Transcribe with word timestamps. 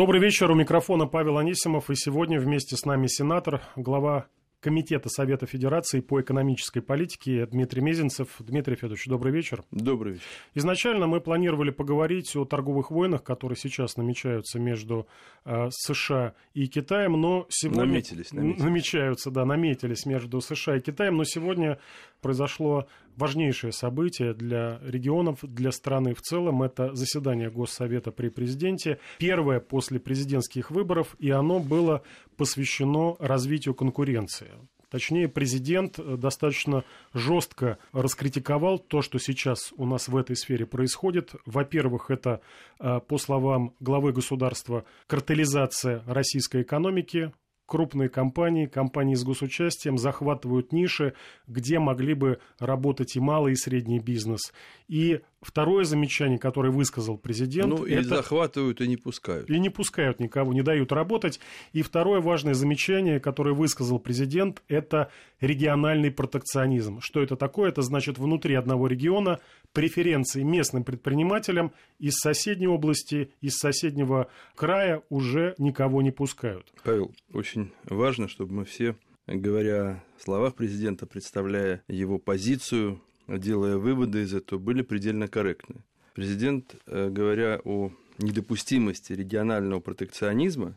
Добрый 0.00 0.18
вечер. 0.18 0.50
У 0.50 0.54
микрофона 0.54 1.06
Павел 1.06 1.36
Анисимов. 1.36 1.90
И 1.90 1.94
сегодня 1.94 2.40
вместе 2.40 2.74
с 2.74 2.86
нами 2.86 3.06
сенатор, 3.06 3.60
глава 3.76 4.28
Комитета 4.60 5.10
Совета 5.10 5.44
Федерации 5.44 6.00
по 6.00 6.22
экономической 6.22 6.80
политике 6.80 7.44
Дмитрий 7.44 7.82
Мезенцев. 7.82 8.28
Дмитрий 8.38 8.76
Федорович, 8.76 9.04
добрый 9.08 9.30
вечер. 9.30 9.62
Добрый 9.70 10.14
вечер. 10.14 10.24
Изначально 10.54 11.06
мы 11.06 11.20
планировали 11.20 11.68
поговорить 11.68 12.34
о 12.34 12.46
торговых 12.46 12.90
войнах, 12.90 13.22
которые 13.22 13.58
сейчас 13.58 13.98
намечаются 13.98 14.58
между 14.58 15.06
э, 15.44 15.68
США 15.70 16.32
и 16.54 16.66
Китаем, 16.66 17.12
но 17.20 17.44
сегодня... 17.50 17.84
Наметились, 17.84 18.32
наметились. 18.32 18.64
Намечаются, 18.64 19.30
да, 19.30 19.44
наметились 19.44 20.06
между 20.06 20.40
США 20.40 20.78
и 20.78 20.80
Китаем, 20.80 21.18
но 21.18 21.24
сегодня 21.24 21.78
произошло 22.22 22.86
важнейшее 23.20 23.72
событие 23.72 24.34
для 24.34 24.80
регионов, 24.82 25.38
для 25.42 25.70
страны 25.70 26.14
в 26.14 26.22
целом. 26.22 26.62
Это 26.62 26.94
заседание 26.94 27.50
Госсовета 27.50 28.10
при 28.10 28.30
президенте. 28.30 28.98
Первое 29.18 29.60
после 29.60 30.00
президентских 30.00 30.70
выборов, 30.70 31.14
и 31.18 31.30
оно 31.30 31.60
было 31.60 32.02
посвящено 32.36 33.16
развитию 33.20 33.74
конкуренции. 33.74 34.48
Точнее, 34.90 35.28
президент 35.28 35.98
э, 35.98 36.16
достаточно 36.16 36.84
жестко 37.14 37.78
раскритиковал 37.92 38.78
то, 38.80 39.02
что 39.02 39.18
сейчас 39.18 39.72
у 39.76 39.86
нас 39.86 40.08
в 40.08 40.16
этой 40.16 40.34
сфере 40.34 40.66
происходит. 40.66 41.32
Во-первых, 41.46 42.10
это, 42.10 42.40
э, 42.80 42.98
по 43.06 43.16
словам 43.18 43.74
главы 43.78 44.12
государства, 44.12 44.84
картелизация 45.06 46.02
российской 46.06 46.62
экономики, 46.62 47.32
крупные 47.70 48.08
компании, 48.08 48.66
компании 48.66 49.14
с 49.14 49.22
госучастием 49.22 49.96
захватывают 49.96 50.72
ниши, 50.72 51.14
где 51.46 51.78
могли 51.78 52.14
бы 52.14 52.40
работать 52.58 53.14
и 53.14 53.20
малый, 53.20 53.52
и 53.52 53.56
средний 53.56 54.00
бизнес. 54.00 54.52
И 54.88 55.20
второе 55.40 55.84
замечание, 55.84 56.38
которое 56.38 56.70
высказал 56.70 57.16
президент... 57.16 57.68
Ну, 57.68 57.84
и 57.84 57.92
это... 57.94 58.16
захватывают, 58.16 58.80
и 58.80 58.88
не 58.88 58.96
пускают. 58.96 59.48
И 59.48 59.58
не 59.58 59.70
пускают 59.70 60.20
никого, 60.20 60.52
не 60.52 60.62
дают 60.62 60.92
работать. 60.92 61.40
И 61.72 61.82
второе 61.82 62.20
важное 62.20 62.54
замечание, 62.54 63.20
которое 63.20 63.54
высказал 63.54 63.98
президент, 63.98 64.62
это 64.68 65.10
региональный 65.40 66.10
протекционизм. 66.10 67.00
Что 67.00 67.22
это 67.22 67.36
такое? 67.36 67.70
Это 67.70 67.82
значит 67.82 68.18
внутри 68.18 68.54
одного 68.54 68.86
региона 68.86 69.40
преференции 69.72 70.42
местным 70.42 70.84
предпринимателям 70.84 71.72
из 71.98 72.14
соседней 72.16 72.68
области, 72.68 73.32
из 73.40 73.56
соседнего 73.56 74.28
края 74.54 75.02
уже 75.08 75.54
никого 75.58 76.02
не 76.02 76.10
пускают. 76.10 76.72
Павел, 76.84 77.14
очень 77.32 77.72
важно, 77.84 78.28
чтобы 78.28 78.52
мы 78.52 78.64
все, 78.64 78.96
говоря 79.26 80.02
о 80.16 80.22
словах 80.22 80.54
президента, 80.54 81.06
представляя 81.06 81.82
его 81.88 82.18
позицию, 82.18 83.00
делая 83.38 83.76
выводы 83.76 84.22
из 84.22 84.34
этого, 84.34 84.58
были 84.58 84.82
предельно 84.82 85.28
корректны. 85.28 85.82
Президент, 86.14 86.74
э, 86.86 87.08
говоря 87.08 87.60
о 87.64 87.92
недопустимости 88.18 89.12
регионального 89.12 89.80
протекционизма, 89.80 90.76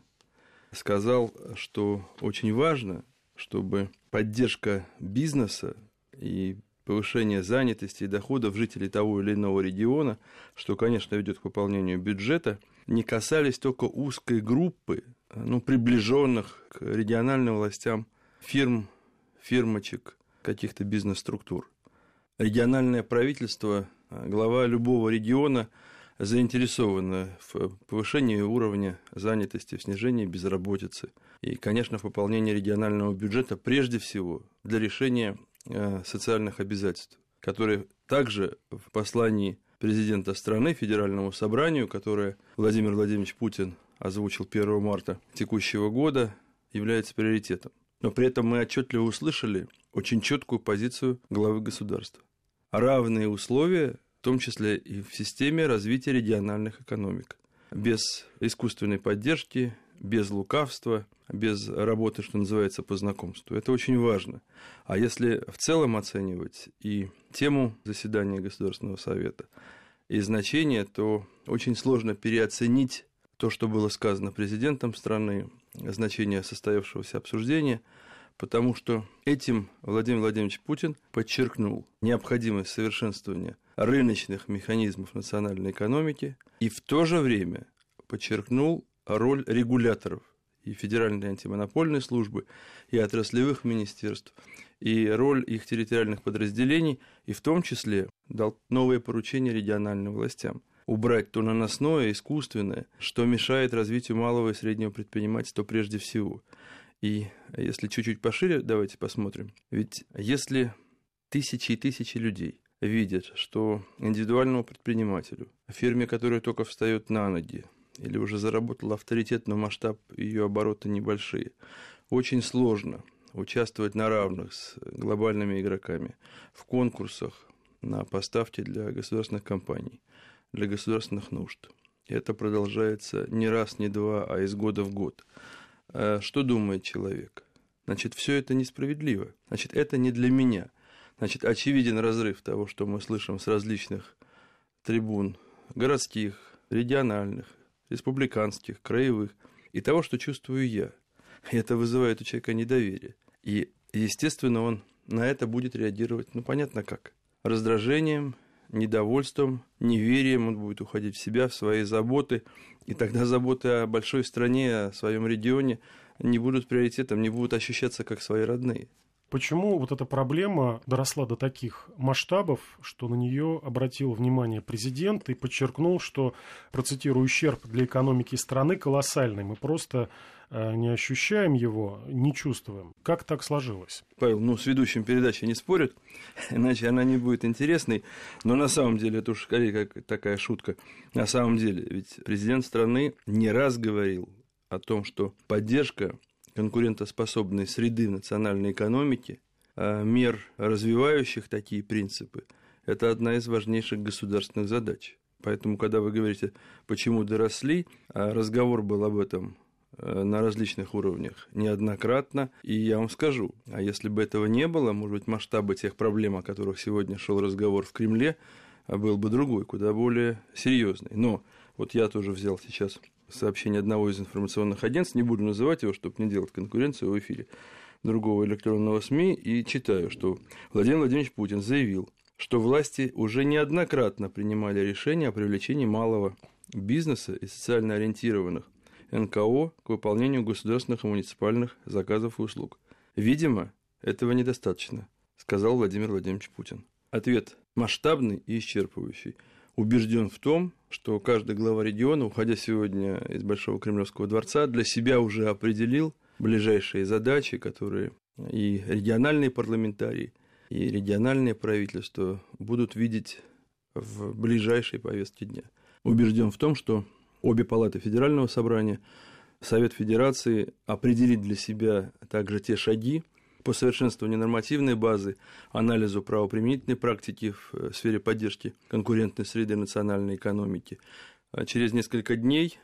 сказал, 0.72 1.32
что 1.56 2.08
очень 2.20 2.52
важно, 2.54 3.04
чтобы 3.36 3.90
поддержка 4.10 4.86
бизнеса 5.00 5.76
и 6.16 6.56
повышение 6.84 7.42
занятости 7.42 8.04
и 8.04 8.08
доходов 8.08 8.56
жителей 8.56 8.88
того 8.88 9.20
или 9.20 9.32
иного 9.34 9.60
региона, 9.60 10.18
что, 10.54 10.76
конечно, 10.76 11.16
ведет 11.16 11.38
к 11.38 11.42
пополнению 11.42 11.98
бюджета, 11.98 12.58
не 12.86 13.02
касались 13.02 13.58
только 13.58 13.84
узкой 13.84 14.40
группы, 14.40 15.04
ну, 15.34 15.60
приближенных 15.60 16.62
к 16.68 16.82
региональным 16.82 17.56
властям 17.56 18.06
фирм, 18.40 18.88
фирмочек, 19.40 20.16
каких-то 20.42 20.84
бизнес-структур. 20.84 21.70
Региональное 22.38 23.02
правительство, 23.02 23.88
глава 24.10 24.66
любого 24.66 25.08
региона 25.08 25.68
заинтересовано 26.18 27.36
в 27.40 27.76
повышении 27.86 28.40
уровня 28.40 29.00
занятости, 29.12 29.76
в 29.76 29.82
снижении 29.82 30.26
безработицы 30.26 31.12
и, 31.40 31.56
конечно, 31.56 31.98
в 31.98 32.02
пополнении 32.02 32.52
регионального 32.52 33.12
бюджета 33.12 33.56
прежде 33.56 33.98
всего 33.98 34.42
для 34.62 34.78
решения 34.78 35.38
Э, 35.66 36.02
социальных 36.04 36.60
обязательств, 36.60 37.18
которые 37.40 37.86
также 38.06 38.58
в 38.70 38.90
послании 38.90 39.58
президента 39.78 40.34
страны 40.34 40.74
Федеральному 40.74 41.32
собранию, 41.32 41.88
которое 41.88 42.36
Владимир 42.58 42.92
Владимирович 42.92 43.34
Путин 43.34 43.74
озвучил 43.98 44.46
1 44.50 44.82
марта 44.82 45.18
текущего 45.32 45.88
года, 45.88 46.34
является 46.72 47.14
приоритетом. 47.14 47.72
Но 48.02 48.10
при 48.10 48.26
этом 48.26 48.46
мы 48.46 48.60
отчетливо 48.60 49.04
услышали 49.04 49.66
очень 49.94 50.20
четкую 50.20 50.58
позицию 50.58 51.20
главы 51.30 51.60
государства. 51.60 52.22
Равные 52.70 53.28
условия, 53.28 53.98
в 54.20 54.24
том 54.24 54.38
числе 54.38 54.76
и 54.76 55.00
в 55.00 55.14
системе 55.14 55.66
развития 55.66 56.12
региональных 56.12 56.80
экономик. 56.80 57.38
Без 57.70 58.26
искусственной 58.40 58.98
поддержки, 58.98 59.76
без 60.00 60.30
лукавства, 60.30 61.06
без 61.32 61.68
работы, 61.68 62.22
что 62.22 62.38
называется, 62.38 62.82
по 62.82 62.96
знакомству. 62.96 63.56
Это 63.56 63.72
очень 63.72 63.98
важно. 63.98 64.42
А 64.84 64.98
если 64.98 65.42
в 65.48 65.56
целом 65.56 65.96
оценивать 65.96 66.68
и 66.80 67.08
тему 67.32 67.76
заседания 67.84 68.40
Государственного 68.40 68.96
Совета, 68.96 69.46
и 70.08 70.20
значение, 70.20 70.84
то 70.84 71.26
очень 71.46 71.74
сложно 71.76 72.14
переоценить 72.14 73.06
то, 73.36 73.50
что 73.50 73.68
было 73.68 73.88
сказано 73.88 74.32
президентом 74.32 74.94
страны, 74.94 75.48
значение 75.74 76.42
состоявшегося 76.42 77.18
обсуждения, 77.18 77.80
потому 78.36 78.74
что 78.74 79.06
этим 79.24 79.68
Владимир 79.82 80.20
Владимирович 80.20 80.60
Путин 80.60 80.96
подчеркнул 81.12 81.86
необходимость 82.00 82.70
совершенствования 82.70 83.56
рыночных 83.76 84.48
механизмов 84.48 85.14
национальной 85.14 85.70
экономики 85.70 86.36
и 86.60 86.68
в 86.68 86.80
то 86.80 87.04
же 87.04 87.20
время 87.20 87.66
подчеркнул 88.06 88.86
роль 89.06 89.44
регуляторов 89.46 90.22
и 90.62 90.72
Федеральной 90.72 91.28
антимонопольной 91.28 92.00
службы, 92.00 92.46
и 92.88 92.98
отраслевых 92.98 93.64
министерств, 93.64 94.32
и 94.80 95.08
роль 95.08 95.44
их 95.46 95.66
территориальных 95.66 96.22
подразделений, 96.22 97.00
и 97.26 97.32
в 97.32 97.42
том 97.42 97.62
числе 97.62 98.08
дал 98.28 98.58
новые 98.70 99.00
поручения 99.00 99.52
региональным 99.52 100.14
властям 100.14 100.62
убрать 100.86 101.30
то 101.30 101.42
наносное, 101.42 102.12
искусственное, 102.12 102.86
что 102.98 103.24
мешает 103.24 103.74
развитию 103.74 104.16
малого 104.16 104.50
и 104.50 104.54
среднего 104.54 104.90
предпринимательства 104.90 105.62
прежде 105.62 105.98
всего. 105.98 106.42
И 107.02 107.26
если 107.56 107.88
чуть-чуть 107.88 108.20
пошире, 108.20 108.60
давайте 108.60 108.98
посмотрим. 108.98 109.52
Ведь 109.70 110.04
если 110.16 110.72
тысячи 111.28 111.72
и 111.72 111.76
тысячи 111.76 112.18
людей 112.18 112.60
видят, 112.80 113.32
что 113.34 113.84
индивидуальному 113.98 114.64
предпринимателю, 114.64 115.50
фирме, 115.68 116.06
которая 116.06 116.40
только 116.40 116.64
встает 116.64 117.10
на 117.10 117.28
ноги, 117.28 117.64
или 117.98 118.18
уже 118.18 118.38
заработала 118.38 118.94
авторитет, 118.94 119.46
но 119.48 119.56
масштаб 119.56 119.98
ее 120.16 120.44
оборота 120.44 120.88
небольшие. 120.88 121.52
Очень 122.10 122.42
сложно 122.42 123.02
участвовать 123.32 123.94
на 123.94 124.08
равных 124.08 124.52
с 124.52 124.76
глобальными 124.80 125.60
игроками 125.60 126.16
в 126.52 126.64
конкурсах 126.64 127.48
на 127.82 128.04
поставки 128.04 128.60
для 128.60 128.90
государственных 128.92 129.44
компаний, 129.44 130.00
для 130.52 130.66
государственных 130.66 131.30
нужд. 131.30 131.68
Это 132.06 132.34
продолжается 132.34 133.26
не 133.28 133.48
раз, 133.48 133.78
не 133.78 133.88
два, 133.88 134.24
а 134.24 134.40
из 134.40 134.54
года 134.54 134.82
в 134.82 134.92
год. 134.92 135.24
А 135.94 136.20
что 136.20 136.42
думает 136.42 136.82
человек? 136.82 137.44
Значит, 137.86 138.14
все 138.14 138.34
это 138.34 138.52
несправедливо. 138.52 139.32
Значит, 139.48 139.74
это 139.74 139.96
не 139.96 140.10
для 140.10 140.30
меня. 140.30 140.70
Значит, 141.18 141.44
очевиден 141.44 141.98
разрыв 141.98 142.42
того, 142.42 142.66
что 142.66 142.84
мы 142.84 143.00
слышим 143.00 143.38
с 143.38 143.46
различных 143.46 144.16
трибун 144.82 145.38
городских, 145.74 146.58
региональных, 146.68 147.46
республиканских, 147.90 148.82
краевых, 148.82 149.30
и 149.72 149.80
того, 149.80 150.02
что 150.02 150.18
чувствую 150.18 150.68
я. 150.68 150.92
И 151.52 151.56
это 151.56 151.76
вызывает 151.76 152.20
у 152.20 152.24
человека 152.24 152.54
недоверие. 152.54 153.14
И, 153.42 153.70
естественно, 153.92 154.62
он 154.62 154.82
на 155.06 155.26
это 155.26 155.46
будет 155.46 155.76
реагировать, 155.76 156.34
ну, 156.34 156.42
понятно 156.42 156.82
как. 156.82 157.12
Раздражением, 157.44 158.34
недовольством, 158.74 159.62
неверием 159.80 160.48
он 160.48 160.58
будет 160.58 160.80
уходить 160.80 161.16
в 161.16 161.20
себя, 161.20 161.48
в 161.48 161.54
свои 161.54 161.82
заботы. 161.82 162.42
И 162.86 162.94
тогда 162.94 163.24
заботы 163.24 163.68
о 163.68 163.86
большой 163.86 164.24
стране, 164.24 164.74
о 164.74 164.92
своем 164.92 165.26
регионе 165.26 165.78
не 166.18 166.38
будут 166.38 166.68
приоритетом, 166.68 167.22
не 167.22 167.30
будут 167.30 167.54
ощущаться 167.54 168.04
как 168.04 168.20
свои 168.20 168.42
родные. 168.42 168.88
Почему 169.30 169.78
вот 169.78 169.90
эта 169.90 170.04
проблема 170.04 170.80
доросла 170.86 171.26
до 171.26 171.34
таких 171.34 171.90
масштабов, 171.96 172.60
что 172.80 173.08
на 173.08 173.16
нее 173.16 173.60
обратил 173.64 174.12
внимание 174.12 174.60
президент 174.60 175.28
и 175.28 175.34
подчеркнул, 175.34 175.98
что, 175.98 176.34
процитирую, 176.70 177.24
ущерб 177.24 177.66
для 177.66 177.84
экономики 177.84 178.36
страны 178.36 178.76
колоссальный. 178.76 179.42
Мы 179.42 179.56
просто 179.56 180.08
не 180.50 180.88
ощущаем 180.88 181.54
его, 181.54 182.02
не 182.06 182.34
чувствуем. 182.34 182.92
Как 183.02 183.24
так 183.24 183.42
сложилось? 183.42 184.04
Павел, 184.18 184.40
ну, 184.40 184.56
с 184.56 184.66
ведущим 184.66 185.04
передачи 185.04 185.44
не 185.44 185.54
спорят, 185.54 185.94
иначе 186.50 186.88
она 186.88 187.04
не 187.04 187.16
будет 187.16 187.44
интересной. 187.44 188.04
Но 188.44 188.54
на 188.54 188.68
самом 188.68 188.98
деле, 188.98 189.18
это 189.18 189.32
уж 189.32 189.42
скорее 189.44 189.72
как 189.72 190.04
такая 190.04 190.36
шутка. 190.36 190.76
На 191.14 191.26
самом 191.26 191.56
деле, 191.56 191.86
ведь 191.88 192.20
президент 192.24 192.64
страны 192.64 193.14
не 193.26 193.50
раз 193.50 193.78
говорил 193.78 194.28
о 194.68 194.78
том, 194.78 195.04
что 195.04 195.34
поддержка 195.46 196.18
конкурентоспособной 196.54 197.66
среды 197.66 198.08
в 198.08 198.12
национальной 198.12 198.72
экономике, 198.72 199.40
а 199.76 200.02
мер, 200.02 200.40
развивающих 200.56 201.48
такие 201.48 201.82
принципы, 201.82 202.44
это 202.86 203.10
одна 203.10 203.34
из 203.34 203.46
важнейших 203.48 204.02
государственных 204.02 204.68
задач. 204.68 205.16
Поэтому, 205.42 205.76
когда 205.76 206.00
вы 206.00 206.10
говорите, 206.10 206.52
почему 206.86 207.24
доросли, 207.24 207.86
а 208.08 208.32
разговор 208.32 208.82
был 208.82 209.04
об 209.04 209.18
этом 209.18 209.50
э, 209.50 209.63
на 209.98 210.40
различных 210.40 210.94
уровнях 210.94 211.48
неоднократно. 211.52 212.50
И 212.62 212.74
я 212.74 212.98
вам 212.98 213.08
скажу, 213.08 213.54
а 213.70 213.80
если 213.80 214.08
бы 214.08 214.22
этого 214.22 214.46
не 214.46 214.66
было, 214.66 214.92
может 214.92 215.18
быть, 215.18 215.26
масштабы 215.26 215.74
тех 215.76 215.96
проблем, 215.96 216.36
о 216.36 216.42
которых 216.42 216.80
сегодня 216.80 217.18
шел 217.18 217.40
разговор 217.40 217.84
в 217.84 217.92
Кремле, 217.92 218.36
а 218.86 218.98
был 218.98 219.16
бы 219.16 219.30
другой, 219.30 219.64
куда 219.64 219.92
более 219.92 220.40
серьезный. 220.54 221.12
Но 221.14 221.42
вот 221.76 221.94
я 221.94 222.08
тоже 222.08 222.32
взял 222.32 222.58
сейчас 222.58 222.98
сообщение 223.28 223.80
одного 223.80 224.10
из 224.10 224.20
информационных 224.20 224.84
агентств, 224.84 225.14
не 225.14 225.22
буду 225.22 225.42
называть 225.44 225.82
его, 225.82 225.92
чтобы 225.92 226.22
не 226.22 226.30
делать 226.30 226.52
конкуренцию 226.52 227.10
в 227.10 227.18
эфире 227.18 227.46
другого 228.02 228.44
электронного 228.44 229.00
СМИ, 229.00 229.34
и 229.34 229.64
читаю, 229.64 230.10
что 230.10 230.38
Владимир 230.72 230.98
Владимирович 230.98 231.32
Путин 231.32 231.62
заявил, 231.62 232.10
что 232.36 232.60
власти 232.60 233.12
уже 233.14 233.44
неоднократно 233.44 234.28
принимали 234.28 234.80
решение 234.80 235.30
о 235.30 235.32
привлечении 235.32 235.86
малого 235.86 236.36
бизнеса 236.74 237.34
и 237.34 237.46
социально 237.46 237.94
ориентированных 237.94 238.64
НКО 239.10 239.72
к 239.82 239.88
выполнению 239.88 240.42
государственных 240.42 241.04
и 241.04 241.06
муниципальных 241.06 241.76
заказов 241.84 242.38
и 242.38 242.42
услуг. 242.42 242.78
Видимо, 243.16 243.72
этого 244.02 244.32
недостаточно, 244.32 245.08
сказал 245.36 245.76
Владимир 245.76 246.10
Владимирович 246.10 246.50
Путин. 246.50 246.84
Ответ 247.10 247.56
масштабный 247.74 248.42
и 248.46 248.58
исчерпывающий. 248.58 249.36
Убежден 249.76 250.30
в 250.30 250.38
том, 250.38 250.72
что 250.88 251.18
каждый 251.18 251.56
глава 251.56 251.82
региона, 251.82 252.24
уходя 252.24 252.54
сегодня 252.54 253.16
из 253.28 253.42
Большого 253.42 253.80
Кремлевского 253.80 254.26
дворца, 254.26 254.66
для 254.66 254.84
себя 254.84 255.20
уже 255.20 255.48
определил 255.48 256.14
ближайшие 256.38 257.04
задачи, 257.04 257.58
которые 257.58 258.12
и 258.50 258.82
региональные 258.86 259.50
парламентарии, 259.50 260.32
и 260.70 260.88
региональные 260.88 261.54
правительства 261.54 262.42
будут 262.58 262.94
видеть 262.94 263.40
в 263.94 264.34
ближайшей 264.34 264.98
повестке 264.98 265.44
дня. 265.44 265.62
Убежден 266.02 266.50
в 266.50 266.58
том, 266.58 266.74
что 266.74 267.04
обе 267.44 267.64
палаты 267.64 267.98
Федерального 268.00 268.46
собрания, 268.46 269.00
Совет 269.60 269.92
Федерации 269.92 270.74
определит 270.86 271.42
для 271.42 271.54
себя 271.54 272.12
также 272.28 272.58
те 272.60 272.76
шаги, 272.76 273.22
по 273.62 273.72
совершенствованию 273.72 274.38
нормативной 274.38 274.94
базы, 274.94 275.36
анализу 275.72 276.22
правоприменительной 276.22 276.96
практики 276.96 277.52
в 277.52 277.74
э, 277.74 277.92
сфере 277.94 278.20
поддержки 278.20 278.74
конкурентной 278.88 279.46
среды 279.46 279.74
национальной 279.74 280.36
экономики. 280.36 280.98
А 281.50 281.64
через 281.64 281.94
несколько 281.94 282.36
дней 282.36 282.78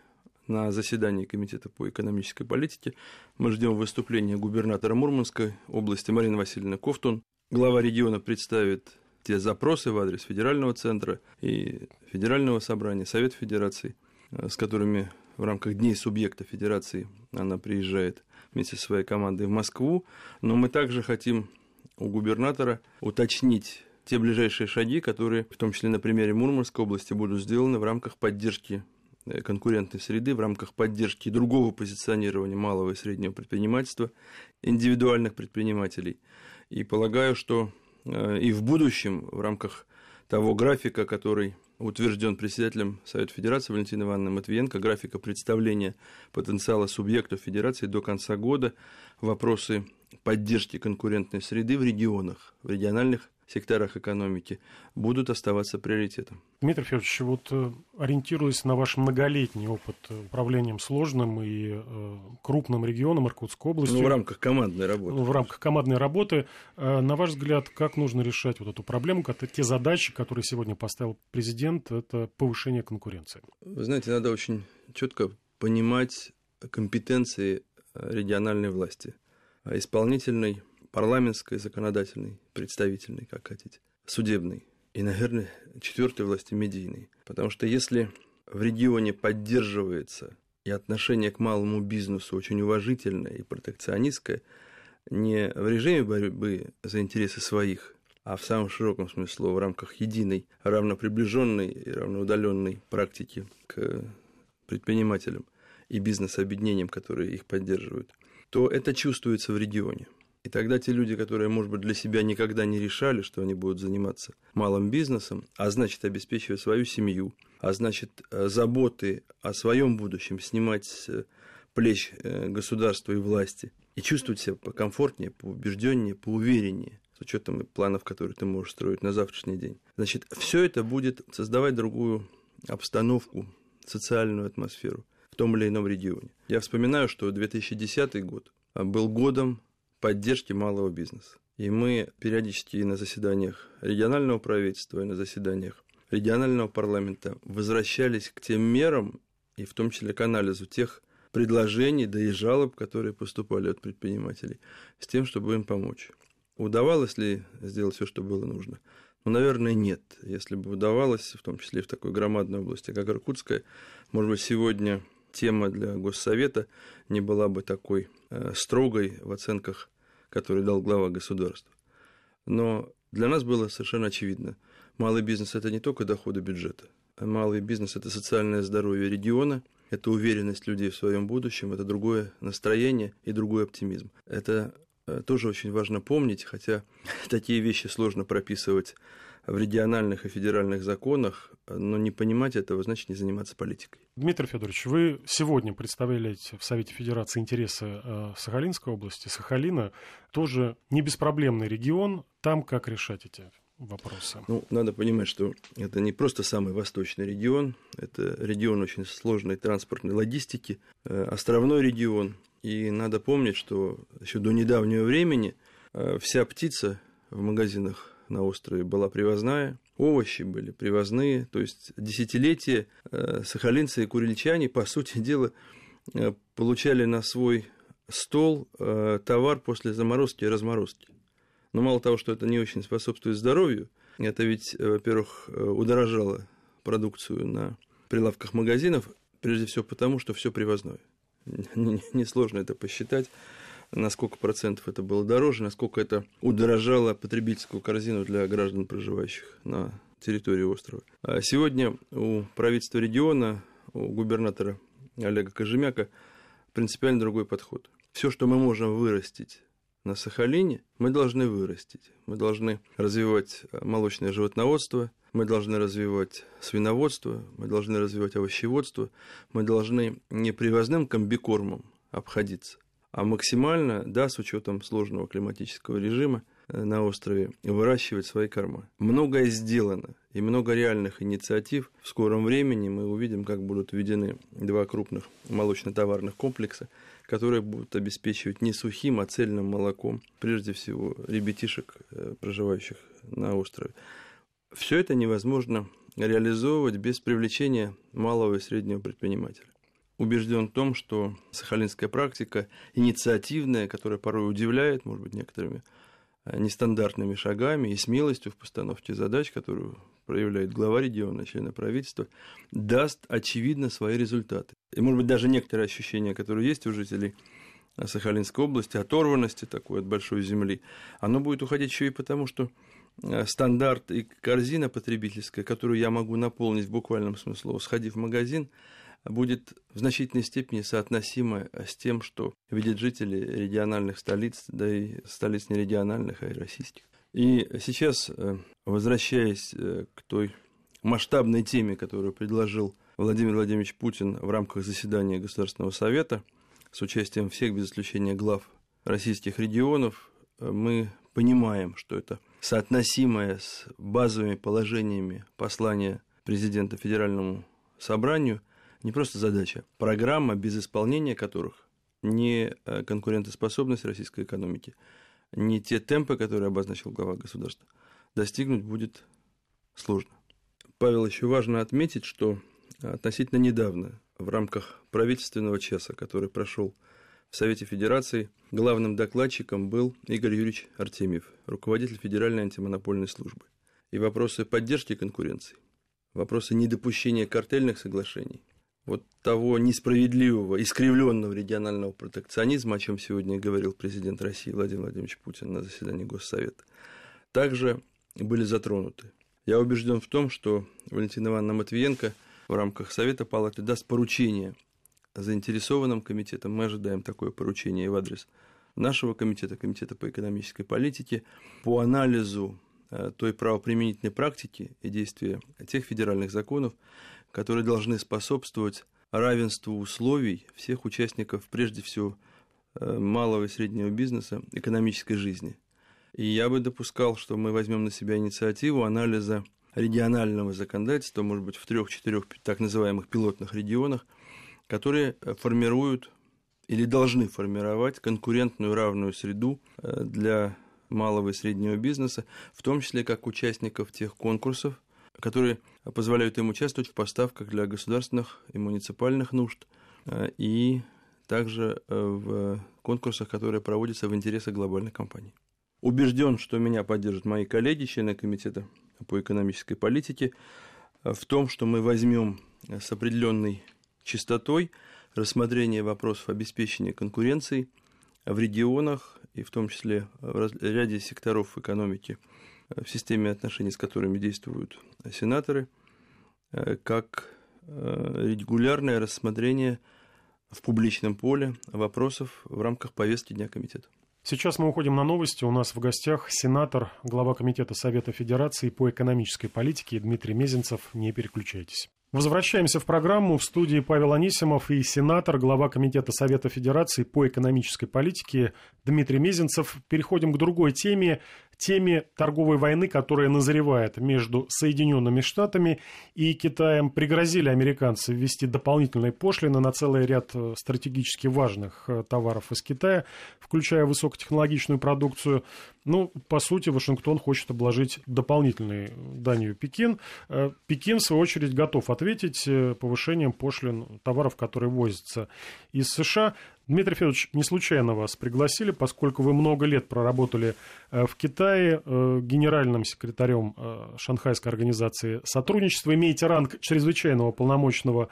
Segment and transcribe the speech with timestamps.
[0.46, 2.94] на заседании Комитета по экономической политике
[3.36, 7.22] мы ждем выступления губернатора Мурманской области Марины Васильевны Ковтун.
[7.50, 8.90] Глава региона представит
[9.22, 13.96] те запросы в адрес федерального центра и федерального собрания, Совет Федерации,
[14.32, 20.04] с которыми в рамках Дней субъекта Федерации она приезжает вместе со своей командой в Москву.
[20.42, 21.48] Но мы также хотим
[21.96, 27.42] у губернатора уточнить те ближайшие шаги, которые, в том числе на примере Мурманской области, будут
[27.42, 28.82] сделаны в рамках поддержки
[29.26, 34.10] э, конкурентной среды, в рамках поддержки другого позиционирования малого и среднего предпринимательства,
[34.62, 36.18] индивидуальных предпринимателей.
[36.70, 37.70] И полагаю, что
[38.04, 39.86] э, и в будущем в рамках
[40.28, 44.78] того графика, который утвержден председателем Совета Федерации Валентиной Ивановной Матвиенко.
[44.78, 45.94] Графика представления
[46.32, 48.74] потенциала субъектов Федерации до конца года,
[49.20, 49.84] вопросы
[50.22, 54.60] поддержки конкурентной среды в регионах, в региональных секторах экономики
[54.94, 56.42] будут оставаться приоритетом.
[56.60, 63.26] Дмитрий Федорович, вот э, ориентируясь на ваш многолетний опыт управлением сложным и э, крупным регионом
[63.26, 63.94] Иркутской области.
[63.94, 65.16] Ну, в рамках командной работы.
[65.16, 66.46] В рамках командной работы.
[66.76, 70.76] Э, на ваш взгляд, как нужно решать вот эту проблему, как те задачи, которые сегодня
[70.76, 73.40] поставил президент, это повышение конкуренции?
[73.60, 74.64] Вы знаете, надо очень
[74.94, 76.32] четко понимать
[76.70, 77.64] компетенции
[77.94, 79.14] региональной власти.
[79.64, 85.48] А исполнительной парламентской, законодательной, представительной, как хотите, судебной и, наверное,
[85.80, 87.08] четвертой власти медийной.
[87.24, 88.10] Потому что если
[88.46, 94.42] в регионе поддерживается и отношение к малому бизнесу очень уважительное и протекционистское,
[95.10, 97.94] не в режиме борьбы за интересы своих,
[98.24, 104.04] а в самом широком смысле слова в рамках единой, равноприближенной и равноудаленной практики к
[104.66, 105.46] предпринимателям
[105.88, 108.10] и бизнес-объединениям, которые их поддерживают,
[108.50, 110.06] то это чувствуется в регионе.
[110.42, 113.78] И тогда те люди, которые, может быть, для себя никогда не решали, что они будут
[113.78, 120.40] заниматься малым бизнесом, а значит, обеспечивать свою семью, а значит, э, заботы о своем будущем
[120.40, 121.24] снимать с э,
[121.74, 128.34] плеч э, государства и власти, и чувствовать себя покомфортнее, поубежденнее, поувереннее, с учетом планов, которые
[128.34, 129.78] ты можешь строить на завтрашний день.
[129.96, 132.26] Значит, все это будет создавать другую
[132.66, 133.46] обстановку,
[133.84, 136.30] социальную атмосферу в том или ином регионе.
[136.48, 139.60] Я вспоминаю, что 2010 год был годом
[140.00, 141.38] поддержки малого бизнеса.
[141.56, 148.62] И мы периодически на заседаниях регионального правительства, и на заседаниях регионального парламента возвращались к тем
[148.62, 149.20] мерам,
[149.56, 151.02] и в том числе к анализу тех
[151.32, 154.58] предложений, да и жалоб, которые поступали от предпринимателей,
[154.98, 156.10] с тем, чтобы им помочь.
[156.56, 158.80] Удавалось ли сделать все, что было нужно?
[159.24, 160.00] Ну, наверное, нет.
[160.22, 163.62] Если бы удавалось, в том числе в такой громадной области, как Иркутская,
[164.12, 165.02] может быть, сегодня
[165.32, 166.66] тема для Госсовета
[167.08, 168.08] не была бы такой
[168.54, 169.88] строгой в оценках,
[170.28, 171.72] которые дал глава государства.
[172.46, 174.56] Но для нас было совершенно очевидно,
[174.98, 176.84] малый бизнес– это не только доходы бюджета.
[177.16, 182.32] А малый бизнес– это социальное здоровье региона, это уверенность людей в своем будущем, это другое
[182.40, 184.10] настроение и другой оптимизм.
[184.26, 184.72] Это
[185.06, 186.84] э, тоже очень важно помнить, хотя
[187.28, 188.94] такие вещи сложно прописывать
[189.50, 194.00] в региональных и федеральных законах, но не понимать этого значит не заниматься политикой.
[194.14, 199.28] Дмитрий Федорович, вы сегодня представляете в Совете Федерации интересы э, Сахалинской области.
[199.28, 199.92] Сахалина
[200.30, 202.24] тоже не беспроблемный регион.
[202.40, 204.38] Там как решать эти вопросы?
[204.46, 210.14] Ну, надо понимать, что это не просто самый восточный регион, это регион очень сложной транспортной
[210.14, 212.36] логистики, э, островной регион.
[212.62, 215.56] И надо помнить, что еще до недавнего времени
[215.92, 222.86] э, вся птица в магазинах на острове была привозная, овощи были привозные, то есть десятилетия
[223.10, 225.52] э, сахалинцы и курильчане, по сути дела,
[226.14, 227.66] э, получали на свой
[228.08, 231.08] стол э, товар после заморозки и разморозки.
[231.72, 236.46] Но мало того, что это не очень способствует здоровью, это ведь, во-первых, удорожало
[236.82, 239.08] продукцию на прилавках магазинов,
[239.40, 240.98] прежде всего потому, что все привозное.
[241.74, 243.30] Несложно это посчитать
[243.92, 249.92] на сколько процентов это было дороже, насколько это удорожало потребительскую корзину для граждан, проживающих на
[250.20, 251.02] территории острова.
[251.22, 254.78] А сегодня у правительства региона, у губернатора
[255.16, 256.08] Олега Кожемяка
[256.72, 257.90] принципиально другой подход.
[258.12, 259.62] Все, что мы можем вырастить
[260.04, 262.12] на Сахалине, мы должны вырастить.
[262.26, 269.10] Мы должны развивать молочное животноводство, мы должны развивать свиноводство, мы должны развивать овощеводство,
[269.52, 272.78] мы должны не привозным комбикормом обходиться,
[273.12, 278.88] а максимально, да, с учетом сложного климатического режима э, на острове, выращивать свои корма.
[278.98, 281.90] Многое сделано, и много реальных инициатив.
[282.02, 286.88] В скором времени мы увидим, как будут введены два крупных молочно-товарных комплекса,
[287.26, 293.90] которые будут обеспечивать не сухим, а цельным молоком, прежде всего, ребятишек, э, проживающих на острове.
[294.72, 299.66] Все это невозможно реализовывать без привлечения малого и среднего предпринимателя
[300.20, 305.82] убежден в том, что сахалинская практика инициативная, которая порой удивляет, может быть, некоторыми
[306.44, 309.96] э, нестандартными шагами и смелостью в постановке задач, которую
[310.26, 312.28] проявляет глава региона, члены правительства,
[312.70, 314.74] даст, очевидно, свои результаты.
[314.94, 317.34] И, может быть, даже некоторые ощущения, которые есть у жителей
[318.04, 320.82] Сахалинской области, оторванности такой от большой земли,
[321.20, 322.70] оно будет уходить еще и потому, что
[323.22, 328.68] э, стандарт и корзина потребительская, которую я могу наполнить в буквальном смысле, сходив в магазин,
[329.24, 335.68] будет в значительной степени соотносимо с тем, что видят жители региональных столиц, да и столиц
[335.68, 337.02] не региональных, а и российских.
[337.32, 340.54] И сейчас, э, возвращаясь э, к той
[341.02, 346.42] масштабной теме, которую предложил Владимир Владимирович Путин в рамках заседания Государственного Совета
[346.90, 348.68] с участием всех, без исключения глав
[349.04, 357.64] российских регионов, э, мы понимаем, что это соотносимое с базовыми положениями послания президента Федеральному
[357.98, 358.60] собранию
[359.02, 361.88] не просто задача, программа, без исполнения которых
[362.22, 364.94] не э, конкурентоспособность российской экономики,
[365.52, 367.86] не те темпы, которые обозначил глава государства,
[368.34, 369.24] достигнуть будет
[369.94, 370.30] сложно.
[370.98, 372.58] Павел, еще важно отметить, что
[373.02, 376.94] относительно недавно в рамках правительственного часа, который прошел
[377.50, 383.64] в Совете Федерации, главным докладчиком был Игорь Юрьевич Артемьев, руководитель Федеральной антимонопольной службы.
[384.10, 385.76] И вопросы поддержки конкуренции,
[386.34, 388.62] вопросы недопущения картельных соглашений,
[389.06, 395.72] вот того несправедливого, искривленного регионального протекционизма, о чем сегодня говорил президент России Владимир Владимирович Путин
[395.72, 396.84] на заседании Госсовета,
[397.52, 398.02] также
[398.36, 399.30] были затронуты.
[399.66, 402.32] Я убежден в том, что Валентина Ивановна Матвиенко
[402.68, 404.74] в рамках Совета Палаты даст поручение
[405.34, 406.72] заинтересованным комитетам.
[406.72, 408.48] Мы ожидаем такое поручение в адрес
[408.96, 411.42] нашего комитета, Комитета по экономической политике,
[411.82, 412.78] по анализу
[413.10, 416.92] э, той правоприменительной практики и действия тех федеральных законов,
[417.52, 422.36] которые должны способствовать равенству условий всех участников, прежде всего,
[422.94, 425.76] э, малого и среднего бизнеса, экономической жизни.
[426.34, 429.64] И я бы допускал, что мы возьмем на себя инициативу анализа
[429.94, 434.26] регионального законодательства, может быть, в трех-четырех так называемых пилотных регионах,
[434.86, 436.30] которые формируют
[436.88, 440.76] или должны формировать конкурентную равную среду э, для
[441.08, 445.00] малого и среднего бизнеса, в том числе как участников тех конкурсов,
[445.40, 449.86] которые позволяют им участвовать в поставках для государственных и муниципальных нужд
[450.26, 451.02] э, и
[451.46, 455.52] также э, в конкурсах, которые проводятся в интересах глобальной компании.
[456.00, 458.86] Убежден, что меня поддержат мои коллеги, члены комитета
[459.26, 460.52] по экономической политике,
[461.24, 463.82] э, в том, что мы возьмем с определенной
[464.22, 464.90] частотой
[465.34, 467.88] рассмотрение вопросов обеспечения конкуренции
[468.44, 472.38] в регионах и в том числе в ряде секторов экономики–
[472.96, 474.98] в системе отношений, с которыми действуют
[475.32, 475.88] сенаторы,
[476.72, 477.54] э, как
[477.86, 479.98] э, регулярное рассмотрение
[480.70, 484.08] в публичном поле вопросов в рамках повестки Дня комитета.
[484.42, 485.64] Сейчас мы уходим на новости.
[485.64, 491.10] У нас в гостях сенатор, глава Комитета Совета Федерации по экономической политике Дмитрий Мезенцев.
[491.12, 492.08] Не переключайтесь.
[492.32, 493.58] Возвращаемся в программу.
[493.58, 498.72] В студии Павел Анисимов и сенатор, глава Комитета Совета Федерации по экономической политике
[499.04, 499.96] Дмитрий Мезенцев.
[500.08, 501.42] Переходим к другой теме
[501.80, 505.98] теме торговой войны, которая назревает между Соединенными Штатами
[506.34, 507.10] и Китаем.
[507.10, 513.24] Пригрозили американцы ввести дополнительные пошлины на целый ряд э, стратегически важных э, товаров из Китая,
[513.58, 515.64] включая высокотехнологичную продукцию.
[516.04, 520.20] Ну, по сути, Вашингтон хочет обложить дополнительной данью Пекин.
[520.50, 522.68] Э, Пекин, в свою очередь, готов ответить
[523.00, 525.48] повышением пошлин товаров, которые возятся
[525.92, 526.54] из США.
[526.90, 530.74] Дмитрий Федорович, не случайно вас пригласили, поскольку вы много лет проработали
[531.12, 538.28] э, в Китае э, генеральным секретарем э, Шанхайской организации сотрудничества, имеете ранг чрезвычайного полномочного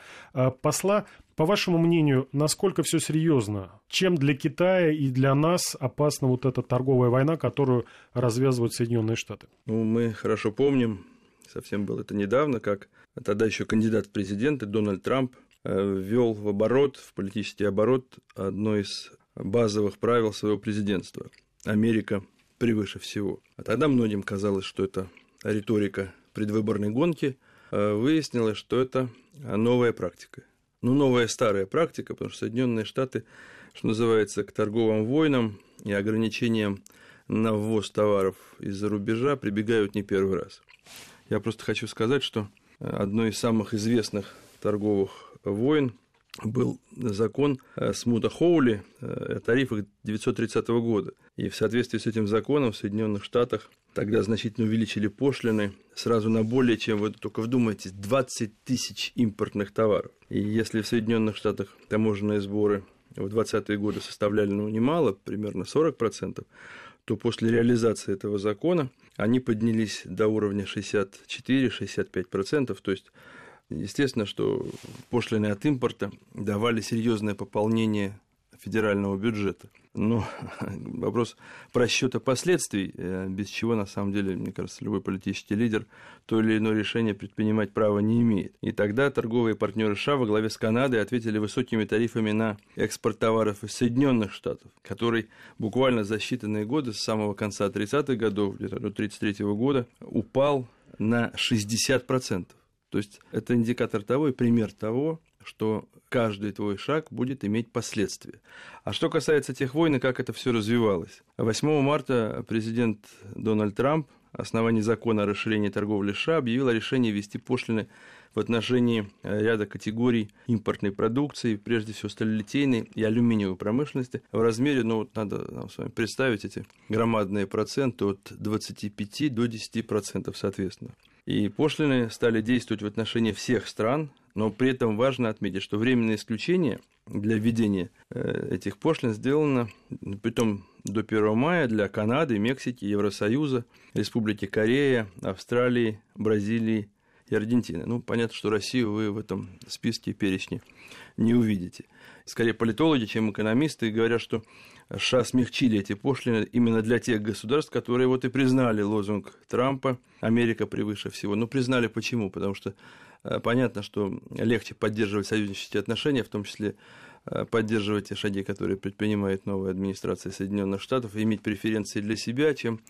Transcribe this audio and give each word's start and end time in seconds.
посла. 0.60 1.06
По 1.36 1.46
вашему 1.46 1.78
мнению, 1.78 2.28
насколько 2.32 2.82
все 2.82 2.98
серьезно? 2.98 3.70
Чем 3.86 4.16
для 4.16 4.34
Китая 4.34 4.90
и 4.90 5.08
для 5.10 5.36
нас 5.36 5.76
опасна 5.78 6.26
вот 6.26 6.44
эта 6.44 6.60
торговая 6.62 7.10
война, 7.10 7.36
которую 7.36 7.86
развязывают 8.12 8.74
Соединенные 8.74 9.14
Штаты? 9.14 9.46
Ну, 9.66 9.84
мы 9.84 10.12
хорошо 10.12 10.50
помним, 10.50 11.06
совсем 11.48 11.84
было 11.84 12.00
это 12.00 12.16
недавно, 12.16 12.58
как 12.58 12.88
тогда 13.22 13.46
еще 13.46 13.66
кандидат 13.66 14.06
в 14.06 14.10
президенты 14.10 14.66
Дональд 14.66 15.04
Трамп 15.04 15.36
ввел 15.64 16.32
в 16.32 16.48
оборот, 16.48 16.96
в 16.96 17.12
политический 17.14 17.64
оборот, 17.64 18.18
одно 18.34 18.76
из 18.76 19.10
базовых 19.34 19.98
правил 19.98 20.32
своего 20.32 20.58
президентства. 20.58 21.30
Америка 21.64 22.24
превыше 22.58 22.98
всего. 22.98 23.40
А 23.56 23.62
тогда 23.62 23.88
многим 23.88 24.22
казалось, 24.22 24.64
что 24.64 24.84
это 24.84 25.08
риторика 25.42 26.12
предвыборной 26.32 26.90
гонки. 26.90 27.36
А 27.70 27.94
выяснилось, 27.94 28.56
что 28.56 28.80
это 28.80 29.08
новая 29.34 29.92
практика. 29.92 30.42
Ну, 30.80 30.94
новая 30.94 31.26
старая 31.26 31.66
практика, 31.66 32.14
потому 32.14 32.30
что 32.30 32.40
Соединенные 32.40 32.84
Штаты, 32.84 33.24
что 33.74 33.88
называется, 33.88 34.44
к 34.44 34.52
торговым 34.52 35.06
войнам 35.06 35.60
и 35.84 35.92
ограничениям 35.92 36.82
на 37.26 37.52
ввоз 37.52 37.90
товаров 37.90 38.36
из-за 38.58 38.88
рубежа 38.88 39.36
прибегают 39.36 39.94
не 39.94 40.02
первый 40.02 40.40
раз. 40.40 40.62
Я 41.28 41.40
просто 41.40 41.64
хочу 41.64 41.86
сказать, 41.86 42.22
что 42.22 42.48
одно 42.78 43.26
из 43.26 43.36
самых 43.36 43.74
известных 43.74 44.34
торговых 44.60 45.27
войн 45.50 45.92
был 46.44 46.78
закон 46.96 47.58
э, 47.76 47.92
Смута 47.92 48.30
Хоули 48.30 48.82
э, 49.00 49.34
о 49.36 49.40
тарифах 49.40 49.80
1930 50.04 50.68
года. 50.68 51.12
И 51.36 51.48
в 51.48 51.56
соответствии 51.56 51.98
с 51.98 52.06
этим 52.06 52.28
законом 52.28 52.72
в 52.72 52.76
Соединенных 52.76 53.24
Штатах 53.24 53.70
тогда 53.94 54.22
значительно 54.22 54.66
увеличили 54.66 55.08
пошлины 55.08 55.72
сразу 55.94 56.28
на 56.30 56.44
более 56.44 56.76
чем, 56.76 56.98
вы 56.98 57.10
только 57.10 57.40
вдумайтесь, 57.40 57.92
20 57.92 58.52
тысяч 58.64 59.12
импортных 59.16 59.72
товаров. 59.72 60.12
И 60.28 60.38
если 60.38 60.82
в 60.82 60.86
Соединенных 60.86 61.36
Штатах 61.36 61.76
таможенные 61.88 62.40
сборы 62.40 62.84
в 63.16 63.26
20-е 63.26 63.78
годы 63.78 64.00
составляли 64.00 64.50
ну, 64.50 64.68
немало, 64.68 65.12
примерно 65.12 65.64
40%, 65.64 66.46
то 67.04 67.16
после 67.16 67.50
реализации 67.50 68.12
этого 68.12 68.38
закона 68.38 68.90
они 69.16 69.40
поднялись 69.40 70.02
до 70.04 70.28
уровня 70.28 70.64
64-65%, 70.64 72.78
то 72.80 72.90
есть 72.90 73.06
Естественно, 73.70 74.24
что 74.24 74.66
пошлины 75.10 75.46
от 75.46 75.64
импорта 75.66 76.10
давали 76.34 76.80
серьезное 76.80 77.34
пополнение 77.34 78.18
федерального 78.58 79.16
бюджета. 79.16 79.68
Но 79.94 80.24
вопрос 80.60 81.36
просчета 81.72 82.20
последствий, 82.20 82.92
э, 82.96 83.26
без 83.28 83.48
чего, 83.48 83.74
на 83.74 83.86
самом 83.86 84.12
деле, 84.12 84.36
мне 84.36 84.52
кажется, 84.52 84.84
любой 84.84 85.00
политический 85.00 85.54
лидер 85.54 85.86
то 86.26 86.40
или 86.40 86.58
иное 86.58 86.74
решение 86.74 87.14
предпринимать 87.14 87.72
право 87.72 87.98
не 88.00 88.20
имеет. 88.20 88.54
И 88.60 88.72
тогда 88.72 89.10
торговые 89.10 89.54
партнеры 89.54 89.96
США 89.96 90.16
во 90.16 90.26
главе 90.26 90.50
с 90.50 90.56
Канадой 90.56 91.00
ответили 91.00 91.38
высокими 91.38 91.84
тарифами 91.84 92.32
на 92.32 92.58
экспорт 92.76 93.18
товаров 93.18 93.64
из 93.64 93.72
Соединенных 93.72 94.32
Штатов, 94.32 94.70
который 94.82 95.28
буквально 95.58 96.04
за 96.04 96.16
считанные 96.16 96.64
годы, 96.64 96.92
с 96.92 97.00
самого 97.00 97.34
конца 97.34 97.66
30-х 97.66 98.14
годов, 98.14 98.56
где-то 98.56 98.78
до 98.78 98.88
1933 98.88 99.44
года, 99.46 99.86
упал 100.00 100.66
на 100.98 101.32
60%. 101.36 102.46
То 102.90 102.98
есть 102.98 103.20
это 103.32 103.54
индикатор 103.54 104.02
того 104.02 104.28
и 104.28 104.32
пример 104.32 104.72
того, 104.72 105.20
что 105.42 105.88
каждый 106.08 106.52
твой 106.52 106.76
шаг 106.76 107.06
будет 107.10 107.44
иметь 107.44 107.70
последствия. 107.70 108.40
А 108.84 108.92
что 108.92 109.10
касается 109.10 109.54
тех 109.54 109.74
войн 109.74 109.96
и 109.96 110.00
как 110.00 110.20
это 110.20 110.32
все 110.32 110.52
развивалось. 110.52 111.22
8 111.36 111.80
марта 111.80 112.44
президент 112.48 113.06
Дональд 113.34 113.74
Трамп 113.74 114.08
основании 114.32 114.80
закона 114.80 115.22
о 115.22 115.26
расширении 115.26 115.68
торговли 115.68 116.12
США 116.12 116.38
объявил 116.38 116.68
о 116.68 116.74
решении 116.74 117.10
ввести 117.10 117.38
пошлины 117.38 117.88
в 118.34 118.40
отношении 118.40 119.10
э, 119.22 119.40
ряда 119.40 119.66
категорий 119.66 120.30
импортной 120.46 120.92
продукции, 120.92 121.56
прежде 121.56 121.92
всего 121.92 122.08
сталелитейной 122.08 122.90
и 122.94 123.02
алюминиевой 123.02 123.56
промышленности, 123.56 124.22
в 124.32 124.40
размере, 124.40 124.84
ну 124.84 124.98
вот 124.98 125.16
надо 125.16 125.50
нам 125.52 125.70
с 125.70 125.78
вами 125.78 125.88
представить 125.88 126.44
эти 126.44 126.66
громадные 126.88 127.46
проценты 127.46 128.04
от 128.04 128.20
25 128.30 129.34
до 129.34 129.46
10 129.46 129.86
процентов 129.86 130.36
соответственно. 130.36 130.94
И 131.28 131.50
пошлины 131.50 132.08
стали 132.08 132.40
действовать 132.40 132.82
в 132.82 132.86
отношении 132.86 133.32
всех 133.32 133.68
стран, 133.68 134.10
но 134.34 134.50
при 134.50 134.70
этом 134.70 134.96
важно 134.96 135.28
отметить, 135.28 135.62
что 135.62 135.76
временное 135.76 136.14
исключение 136.14 136.80
для 137.06 137.36
введения 137.36 137.90
э, 138.08 138.54
этих 138.54 138.78
пошлин 138.78 139.12
сделано, 139.12 139.68
притом 140.22 140.64
до 140.84 141.00
1 141.00 141.36
мая 141.36 141.68
для 141.68 141.86
Канады, 141.88 142.38
Мексики, 142.38 142.86
Евросоюза, 142.86 143.66
Республики 143.92 144.46
Корея, 144.46 145.06
Австралии, 145.20 146.00
Бразилии 146.14 146.88
и 147.28 147.34
Аргентины. 147.34 147.84
Ну, 147.84 148.00
понятно, 148.00 148.34
что 148.34 148.48
Россию 148.48 148.92
вы 148.92 149.10
в 149.10 149.18
этом 149.18 149.50
списке 149.66 150.14
перечне 150.14 150.62
не 151.18 151.34
увидите. 151.34 151.84
Скорее 152.24 152.54
политологи, 152.54 153.04
чем 153.04 153.32
экономисты, 153.32 153.90
говорят, 153.90 154.22
что 154.22 154.42
США 154.96 155.22
смягчили 155.24 155.78
эти 155.78 155.94
пошлины 155.94 156.48
именно 156.50 156.80
для 156.80 156.98
тех 156.98 157.20
государств, 157.20 157.70
которые 157.70 158.08
вот 158.08 158.24
и 158.24 158.28
признали 158.28 158.80
лозунг 158.80 159.34
Трампа 159.48 159.98
«Америка 160.20 160.66
превыше 160.66 161.10
всего». 161.10 161.34
Ну, 161.34 161.46
признали 161.46 161.88
почему? 161.88 162.30
Потому 162.30 162.54
что 162.54 162.74
э, 163.24 163.38
понятно, 163.40 163.82
что 163.82 164.18
легче 164.30 164.74
поддерживать 164.74 165.26
союзнические 165.26 165.80
отношения, 165.80 166.22
в 166.22 166.28
том 166.28 166.44
числе 166.44 166.74
э, 167.26 167.44
поддерживать 167.44 168.08
те 168.08 168.14
шаги, 168.14 168.42
которые 168.42 168.78
предпринимает 168.78 169.44
новая 169.44 169.72
администрация 169.72 170.32
Соединенных 170.32 170.80
Штатов, 170.80 171.16
иметь 171.16 171.42
преференции 171.42 172.00
для 172.00 172.16
себя, 172.16 172.54
чем 172.54 172.80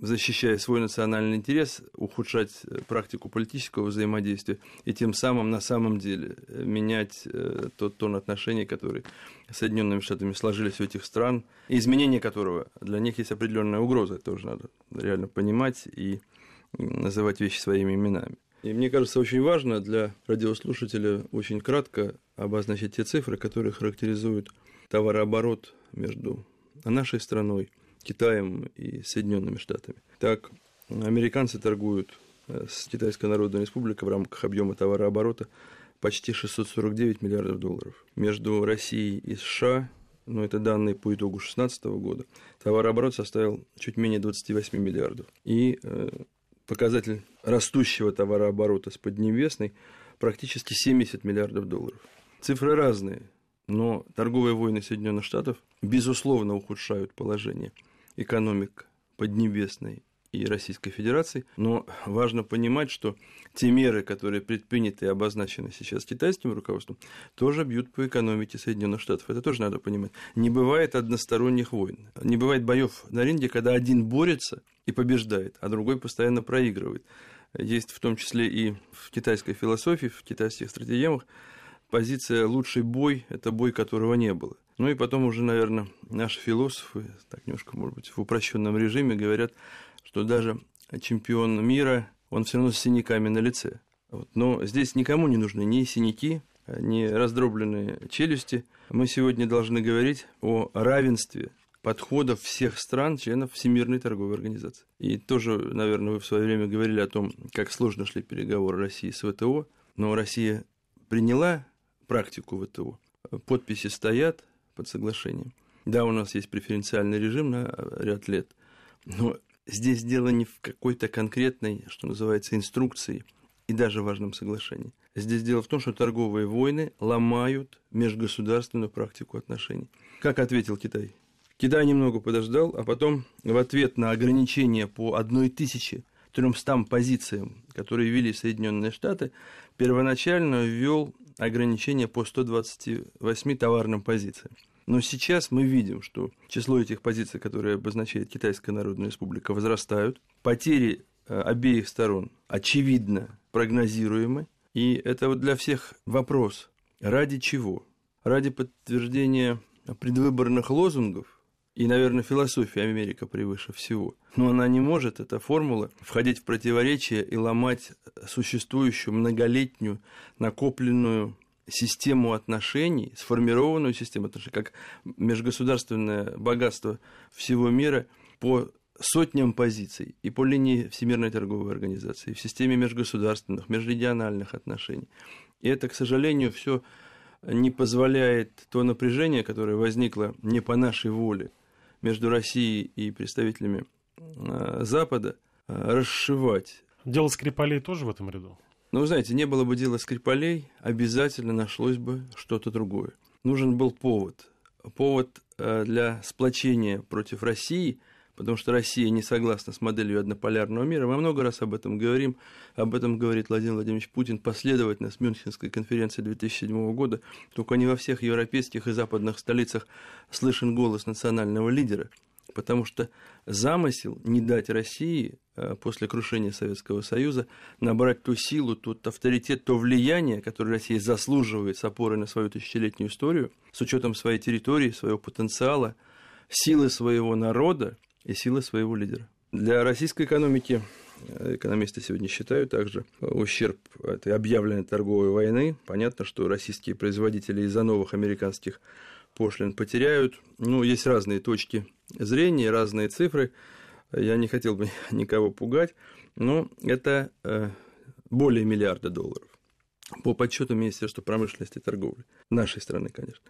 защищая 0.00 0.58
свой 0.58 0.80
национальный 0.80 1.36
интерес, 1.36 1.82
ухудшать 1.94 2.62
э, 2.66 2.78
практику 2.86 3.28
политического 3.28 3.86
взаимодействия 3.86 4.58
и 4.84 4.92
тем 4.92 5.12
самым 5.12 5.50
на 5.50 5.60
самом 5.60 5.98
деле 5.98 6.36
э, 6.48 6.64
менять 6.64 7.22
э, 7.26 7.68
тот 7.76 7.96
тон 7.98 8.16
отношений, 8.16 8.66
который 8.66 9.04
Соединенными 9.50 10.00
Штатами 10.00 10.32
сложились 10.32 10.80
у 10.80 10.84
этих 10.84 11.04
стран, 11.04 11.44
изменение 11.68 12.20
которого 12.20 12.68
для 12.80 12.98
них 12.98 13.18
есть 13.18 13.32
определенная 13.32 13.80
угроза, 13.80 14.14
это 14.14 14.24
тоже 14.24 14.46
надо 14.46 14.70
реально 14.90 15.28
понимать 15.28 15.86
и 15.94 16.20
называть 16.78 17.40
вещи 17.40 17.60
своими 17.60 17.94
именами. 17.94 18.36
И 18.62 18.72
мне 18.72 18.90
кажется, 18.90 19.18
очень 19.18 19.42
важно 19.42 19.80
для 19.80 20.14
радиослушателя 20.26 21.24
очень 21.32 21.60
кратко 21.60 22.14
обозначить 22.36 22.96
те 22.96 23.04
цифры, 23.04 23.36
которые 23.36 23.72
характеризуют 23.72 24.50
товарооборот 24.88 25.74
между 25.92 26.46
нашей 26.84 27.20
страной 27.20 27.70
Китаем 28.02 28.70
и 28.76 29.02
Соединенными 29.02 29.56
Штатами. 29.56 29.98
Так, 30.18 30.50
американцы 30.88 31.58
торгуют 31.58 32.18
э, 32.48 32.66
с 32.68 32.86
Китайской 32.88 33.26
Народной 33.26 33.62
Республикой 33.62 34.06
в 34.06 34.08
рамках 34.08 34.44
объема 34.44 34.74
товарооборота 34.74 35.48
почти 36.00 36.32
649 36.32 37.22
миллиардов 37.22 37.58
долларов. 37.58 38.04
Между 38.16 38.64
Россией 38.64 39.18
и 39.18 39.36
США, 39.36 39.88
ну 40.26 40.42
это 40.42 40.58
данные 40.58 40.94
по 40.94 41.14
итогу 41.14 41.38
2016 41.38 41.84
года, 41.84 42.24
товарооборот 42.62 43.14
составил 43.14 43.64
чуть 43.78 43.96
менее 43.96 44.18
28 44.18 44.78
миллиардов. 44.78 45.26
И 45.44 45.78
э, 45.82 46.08
показатель 46.66 47.22
растущего 47.42 48.12
товарооборота 48.12 48.90
с 48.90 48.98
Поднебесной 48.98 49.72
практически 50.18 50.74
70 50.74 51.24
миллиардов 51.24 51.66
долларов. 51.66 52.00
Цифры 52.40 52.74
разные, 52.74 53.22
но 53.68 54.04
торговые 54.16 54.54
войны 54.54 54.82
Соединенных 54.82 55.24
Штатов, 55.24 55.56
безусловно, 55.80 56.56
ухудшают 56.56 57.14
положение 57.14 57.72
экономик 58.16 58.86
Поднебесной 59.16 60.02
и 60.32 60.46
Российской 60.46 60.90
Федерации, 60.90 61.44
но 61.56 61.86
важно 62.06 62.42
понимать, 62.42 62.90
что 62.90 63.16
те 63.54 63.70
меры, 63.70 64.02
которые 64.02 64.40
предприняты 64.40 65.04
и 65.04 65.08
обозначены 65.08 65.70
сейчас 65.70 66.06
китайским 66.06 66.52
руководством, 66.52 66.96
тоже 67.34 67.64
бьют 67.64 67.92
по 67.92 68.06
экономике 68.06 68.56
Соединенных 68.56 69.00
Штатов. 69.00 69.28
Это 69.28 69.42
тоже 69.42 69.60
надо 69.60 69.78
понимать. 69.78 70.12
Не 70.34 70.48
бывает 70.48 70.94
односторонних 70.94 71.72
войн. 71.72 72.10
Не 72.22 72.38
бывает 72.38 72.64
боев 72.64 73.04
на 73.10 73.24
ринге, 73.24 73.50
когда 73.50 73.72
один 73.72 74.06
борется 74.06 74.62
и 74.86 74.92
побеждает, 74.92 75.56
а 75.60 75.68
другой 75.68 75.98
постоянно 75.98 76.42
проигрывает. 76.42 77.04
Есть 77.56 77.90
в 77.90 78.00
том 78.00 78.16
числе 78.16 78.48
и 78.48 78.74
в 78.92 79.10
китайской 79.10 79.52
философии, 79.52 80.06
в 80.06 80.22
китайских 80.22 80.70
стратегемах 80.70 81.26
позиция 81.92 82.46
«лучший 82.46 82.82
бой»– 82.82 83.26
это 83.28 83.52
бой, 83.52 83.70
которого 83.70 84.14
не 84.14 84.32
было. 84.32 84.56
Ну 84.78 84.88
и 84.88 84.94
потом 84.94 85.24
уже, 85.26 85.42
наверное, 85.44 85.88
наши 86.08 86.40
философы, 86.40 87.04
так 87.28 87.46
немножко, 87.46 87.76
может 87.76 87.94
быть, 87.94 88.08
в 88.08 88.18
упрощенном 88.18 88.78
режиме 88.78 89.14
говорят, 89.14 89.52
что 90.02 90.24
даже 90.24 90.58
чемпион 91.02 91.62
мира, 91.62 92.08
он 92.30 92.44
все 92.44 92.56
равно 92.56 92.72
с 92.72 92.78
синяками 92.78 93.28
на 93.28 93.40
лице. 93.40 93.80
Вот. 94.10 94.28
Но 94.34 94.64
здесь 94.64 94.94
никому 94.94 95.28
не 95.28 95.36
нужны 95.36 95.64
ни 95.64 95.84
синяки, 95.84 96.40
ни 96.66 97.04
раздробленные 97.04 98.00
челюсти. 98.08 98.64
Мы 98.88 99.06
сегодня 99.06 99.46
должны 99.46 99.82
говорить 99.82 100.26
о 100.40 100.70
равенстве 100.72 101.50
подходов 101.82 102.40
всех 102.40 102.78
стран, 102.78 103.18
членов 103.18 103.52
Всемирной 103.52 103.98
торговой 103.98 104.36
организации. 104.36 104.86
И 104.98 105.18
тоже, 105.18 105.58
наверное, 105.58 106.14
вы 106.14 106.20
в 106.20 106.26
свое 106.26 106.44
время 106.44 106.66
говорили 106.68 107.00
о 107.00 107.06
том, 107.06 107.34
как 107.52 107.70
сложно 107.70 108.06
шли 108.06 108.22
переговоры 108.22 108.78
России 108.78 109.10
с 109.10 109.30
ВТО, 109.30 109.66
но 109.96 110.14
Россия 110.14 110.64
приняла 111.10 111.66
практику 112.12 112.58
ВТО, 112.58 112.98
подписи 113.46 113.86
стоят 113.86 114.44
под 114.74 114.86
соглашением. 114.86 115.54
Да, 115.86 116.04
у 116.04 116.12
нас 116.12 116.34
есть 116.34 116.50
преференциальный 116.50 117.18
режим 117.18 117.50
на 117.50 117.74
ряд 117.96 118.28
лет, 118.28 118.54
но 119.06 119.38
здесь 119.66 120.04
дело 120.04 120.28
не 120.28 120.44
в 120.44 120.60
какой-то 120.60 121.08
конкретной, 121.08 121.86
что 121.88 122.06
называется, 122.06 122.54
инструкции 122.54 123.24
и 123.66 123.72
даже 123.72 124.02
важном 124.02 124.34
соглашении. 124.34 124.92
Здесь 125.14 125.42
дело 125.42 125.62
в 125.62 125.68
том, 125.68 125.80
что 125.80 125.94
торговые 125.94 126.46
войны 126.46 126.92
ломают 127.00 127.80
межгосударственную 127.90 128.90
практику 128.90 129.38
отношений. 129.38 129.88
Как 130.20 130.38
ответил 130.38 130.76
Китай? 130.76 131.14
Китай 131.56 131.86
немного 131.86 132.20
подождал, 132.20 132.74
а 132.76 132.84
потом 132.84 133.24
в 133.42 133.56
ответ 133.56 133.96
на 133.96 134.10
ограничения 134.10 134.86
по 134.86 135.14
1300 135.14 136.84
позициям, 136.90 137.64
которые 137.72 138.10
ввели 138.10 138.34
Соединенные 138.34 138.90
Штаты, 138.90 139.32
первоначально 139.78 140.66
ввел 140.66 141.14
ограничения 141.38 142.08
по 142.08 142.24
128 142.24 143.56
товарным 143.56 144.02
позициям. 144.02 144.54
Но 144.86 145.00
сейчас 145.00 145.50
мы 145.50 145.64
видим, 145.64 146.02
что 146.02 146.30
число 146.48 146.80
этих 146.80 147.02
позиций, 147.02 147.38
которые 147.38 147.76
обозначает 147.76 148.28
Китайская 148.28 148.72
Народная 148.72 149.06
Республика, 149.06 149.54
возрастают. 149.54 150.20
Потери 150.42 151.04
э, 151.26 151.40
обеих 151.40 151.88
сторон 151.88 152.32
очевидно 152.48 153.38
прогнозируемы. 153.52 154.48
И 154.74 154.94
это 154.94 155.28
вот 155.28 155.40
для 155.40 155.54
всех 155.54 155.94
вопрос. 156.06 156.70
Ради 157.00 157.38
чего? 157.38 157.86
Ради 158.24 158.50
подтверждения 158.50 159.60
предвыборных 160.00 160.70
лозунгов 160.70 161.31
и, 161.74 161.86
наверное, 161.86 162.22
философия 162.22 162.82
Америка 162.82 163.26
превыше 163.26 163.72
всего. 163.72 164.14
Но 164.36 164.50
она 164.50 164.68
не 164.68 164.80
может, 164.80 165.20
эта 165.20 165.38
формула, 165.38 165.90
входить 166.00 166.40
в 166.40 166.44
противоречие 166.44 167.24
и 167.24 167.36
ломать 167.36 167.92
существующую 168.26 169.14
многолетнюю 169.14 170.00
накопленную 170.38 171.36
систему 171.68 172.34
отношений, 172.34 173.12
сформированную 173.16 173.94
систему 173.94 174.26
отношений, 174.26 174.52
как 174.52 174.72
межгосударственное 175.16 176.36
богатство 176.36 176.98
всего 177.30 177.70
мира 177.70 178.06
по 178.38 178.70
сотням 179.00 179.54
позиций 179.54 180.14
и 180.22 180.28
по 180.28 180.44
линии 180.44 180.88
Всемирной 180.88 181.30
торговой 181.30 181.72
организации, 181.72 182.34
в 182.34 182.40
системе 182.40 182.76
межгосударственных, 182.76 183.70
межрегиональных 183.70 184.54
отношений. 184.54 185.08
И 185.62 185.68
это, 185.68 185.88
к 185.88 185.94
сожалению, 185.94 186.52
все 186.52 186.82
не 187.42 187.70
позволяет 187.70 188.66
то 188.68 188.82
напряжение, 188.82 189.42
которое 189.42 189.76
возникло 189.76 190.34
не 190.42 190.60
по 190.60 190.76
нашей 190.76 191.10
воле 191.10 191.50
между 192.02 192.28
Россией 192.28 192.90
и 192.96 193.10
представителями 193.10 193.84
э, 194.18 194.80
Запада, 194.82 195.36
э, 195.68 195.74
расшивать. 195.74 196.84
Дело 197.04 197.28
Скрипалей 197.28 197.80
тоже 197.80 198.04
в 198.04 198.10
этом 198.10 198.30
ряду? 198.30 198.58
Но 198.92 199.00
вы 199.00 199.06
знаете, 199.06 199.34
не 199.34 199.46
было 199.46 199.64
бы 199.64 199.74
дела 199.74 199.96
Скрипалей, 199.96 200.68
обязательно 200.80 201.52
нашлось 201.52 201.96
бы 201.96 202.24
что-то 202.36 202.70
другое. 202.70 203.12
Нужен 203.42 203.76
был 203.76 203.90
повод. 203.90 204.50
Повод 204.94 205.40
э, 205.58 205.84
для 205.84 206.22
сплочения 206.22 207.00
против 207.00 207.42
России– 207.42 207.98
потому 208.36 208.56
что 208.56 208.72
Россия 208.72 209.10
не 209.10 209.22
согласна 209.22 209.72
с 209.72 209.80
моделью 209.80 210.20
однополярного 210.20 210.84
мира. 210.84 211.06
Мы 211.06 211.16
много 211.16 211.42
раз 211.42 211.62
об 211.62 211.74
этом 211.74 211.98
говорим. 211.98 212.36
Об 212.74 212.94
этом 212.94 213.18
говорит 213.18 213.48
Владимир 213.48 213.74
Владимирович 213.74 214.08
Путин 214.10 214.38
последовательно 214.38 215.10
с 215.10 215.20
Мюнхенской 215.20 215.70
конференции 215.70 216.22
2007 216.22 216.94
года. 216.94 217.20
Только 217.54 217.74
не 217.74 217.86
во 217.86 217.96
всех 217.96 218.22
европейских 218.22 218.86
и 218.86 218.92
западных 218.92 219.38
столицах 219.38 219.86
слышен 220.30 220.74
голос 220.74 221.06
национального 221.06 221.68
лидера. 221.68 222.10
Потому 222.54 222.84
что 222.84 223.08
замысел 223.46 224.18
не 224.24 224.40
дать 224.40 224.68
России 224.68 225.38
э, 225.56 225.74
после 225.80 226.08
крушения 226.08 226.50
Советского 226.50 227.00
Союза 227.00 227.46
набрать 227.80 228.22
ту 228.22 228.34
силу, 228.34 228.76
тот 228.76 229.06
авторитет, 229.06 229.64
то 229.64 229.78
влияние, 229.78 230.42
которое 230.42 230.72
Россия 230.72 231.00
заслуживает 231.00 231.78
с 231.78 231.84
опорой 231.84 232.18
на 232.18 232.26
свою 232.26 232.50
тысячелетнюю 232.50 233.10
историю, 233.10 233.52
с 233.70 233.80
учетом 233.80 234.14
своей 234.14 234.38
территории, 234.38 234.90
своего 234.90 235.18
потенциала, 235.18 235.94
силы 236.48 236.90
своего 236.90 237.36
народа, 237.36 237.96
и 238.24 238.34
силы 238.34 238.62
своего 238.62 238.96
лидера. 238.96 239.28
Для 239.52 239.84
российской 239.84 240.24
экономики 240.24 240.82
э, 241.28 241.56
экономисты 241.56 242.00
сегодня 242.00 242.28
считают 242.28 242.70
также 242.70 243.04
ущерб 243.20 243.78
этой 244.02 244.32
объявленной 244.32 244.84
торговой 244.84 245.30
войны. 245.30 245.76
Понятно, 245.86 246.24
что 246.24 246.48
российские 246.48 246.94
производители 246.94 247.62
из-за 247.62 247.82
новых 247.82 248.14
американских 248.14 248.80
пошлин 249.34 249.74
потеряют. 249.74 250.34
Ну, 250.58 250.82
есть 250.82 251.06
разные 251.06 251.40
точки 251.40 251.86
зрения, 252.18 252.70
разные 252.70 253.08
цифры. 253.08 253.52
Я 254.12 254.36
не 254.36 254.48
хотел 254.48 254.74
бы 254.74 254.88
никого 255.10 255.50
пугать, 255.50 255.94
но 256.36 256.70
это 256.82 257.30
э, 257.44 257.70
более 258.30 258.64
миллиарда 258.64 259.10
долларов 259.10 259.48
по 260.24 260.34
подсчетам 260.34 260.78
Министерства 260.78 261.22
промышленности 261.22 261.78
и 261.78 261.80
торговли 261.80 262.24
нашей 262.50 262.82
страны, 262.82 263.08
конечно. 263.08 263.44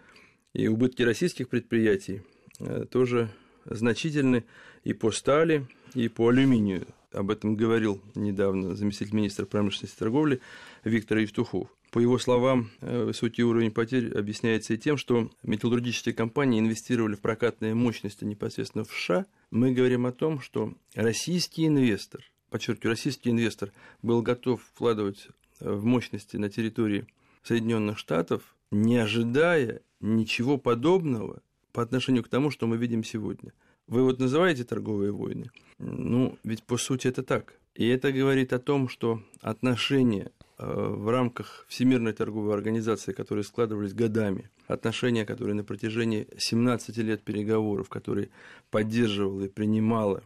И 0.52 0.68
убытки 0.68 1.02
российских 1.02 1.48
предприятий 1.48 2.22
э, 2.60 2.84
тоже 2.90 3.30
значительны 3.64 4.44
и 4.84 4.92
по 4.92 5.10
стали, 5.10 5.66
и 5.94 6.08
по 6.08 6.28
алюминию. 6.28 6.86
Об 7.12 7.30
этом 7.30 7.56
говорил 7.56 8.00
недавно 8.14 8.74
заместитель 8.74 9.14
министра 9.14 9.44
промышленности 9.44 9.96
и 9.96 9.98
торговли 9.98 10.40
Виктор 10.84 11.18
Евтухов. 11.18 11.68
По 11.90 11.98
его 11.98 12.18
словам, 12.18 12.70
э, 12.80 13.04
высокий 13.04 13.44
уровень 13.44 13.70
потерь 13.70 14.16
объясняется 14.16 14.72
и 14.72 14.78
тем, 14.78 14.96
что 14.96 15.30
металлургические 15.42 16.14
компании 16.14 16.58
инвестировали 16.58 17.16
в 17.16 17.20
прокатные 17.20 17.74
мощности 17.74 18.24
непосредственно 18.24 18.84
в 18.84 18.92
США. 18.92 19.26
Мы 19.50 19.72
говорим 19.72 20.06
о 20.06 20.12
том, 20.12 20.40
что 20.40 20.72
российский 20.94 21.66
инвестор, 21.66 22.22
подчеркиваю, 22.48 22.92
российский 22.92 23.28
инвестор 23.28 23.72
был 24.00 24.22
готов 24.22 24.62
вкладывать 24.62 25.28
в 25.60 25.84
мощности 25.84 26.38
на 26.38 26.48
территории 26.48 27.06
Соединенных 27.42 27.98
Штатов, 27.98 28.56
не 28.70 28.96
ожидая 28.96 29.82
ничего 30.00 30.56
подобного 30.56 31.42
по 31.72 31.82
отношению 31.82 32.22
к 32.22 32.28
тому, 32.28 32.50
что 32.50 32.66
мы 32.66 32.76
видим 32.76 33.04
сегодня. 33.04 33.52
Вы 33.86 34.02
вот 34.02 34.20
называете 34.20 34.64
торговые 34.64 35.12
войны? 35.12 35.50
Ну, 35.78 36.38
ведь 36.44 36.62
по 36.62 36.76
сути 36.76 37.08
это 37.08 37.22
так. 37.22 37.54
И 37.74 37.86
это 37.88 38.12
говорит 38.12 38.52
о 38.52 38.58
том, 38.58 38.88
что 38.88 39.22
отношения 39.40 40.30
э, 40.58 40.64
в 40.66 41.08
рамках 41.08 41.64
Всемирной 41.68 42.12
торговой 42.12 42.54
организации, 42.54 43.12
которые 43.12 43.44
складывались 43.44 43.94
годами, 43.94 44.50
отношения, 44.66 45.24
которые 45.24 45.54
на 45.54 45.64
протяжении 45.64 46.28
17 46.36 46.96
лет 46.98 47.22
переговоров, 47.22 47.88
которые 47.88 48.28
поддерживала 48.70 49.44
и 49.44 49.48
принимала 49.48 50.22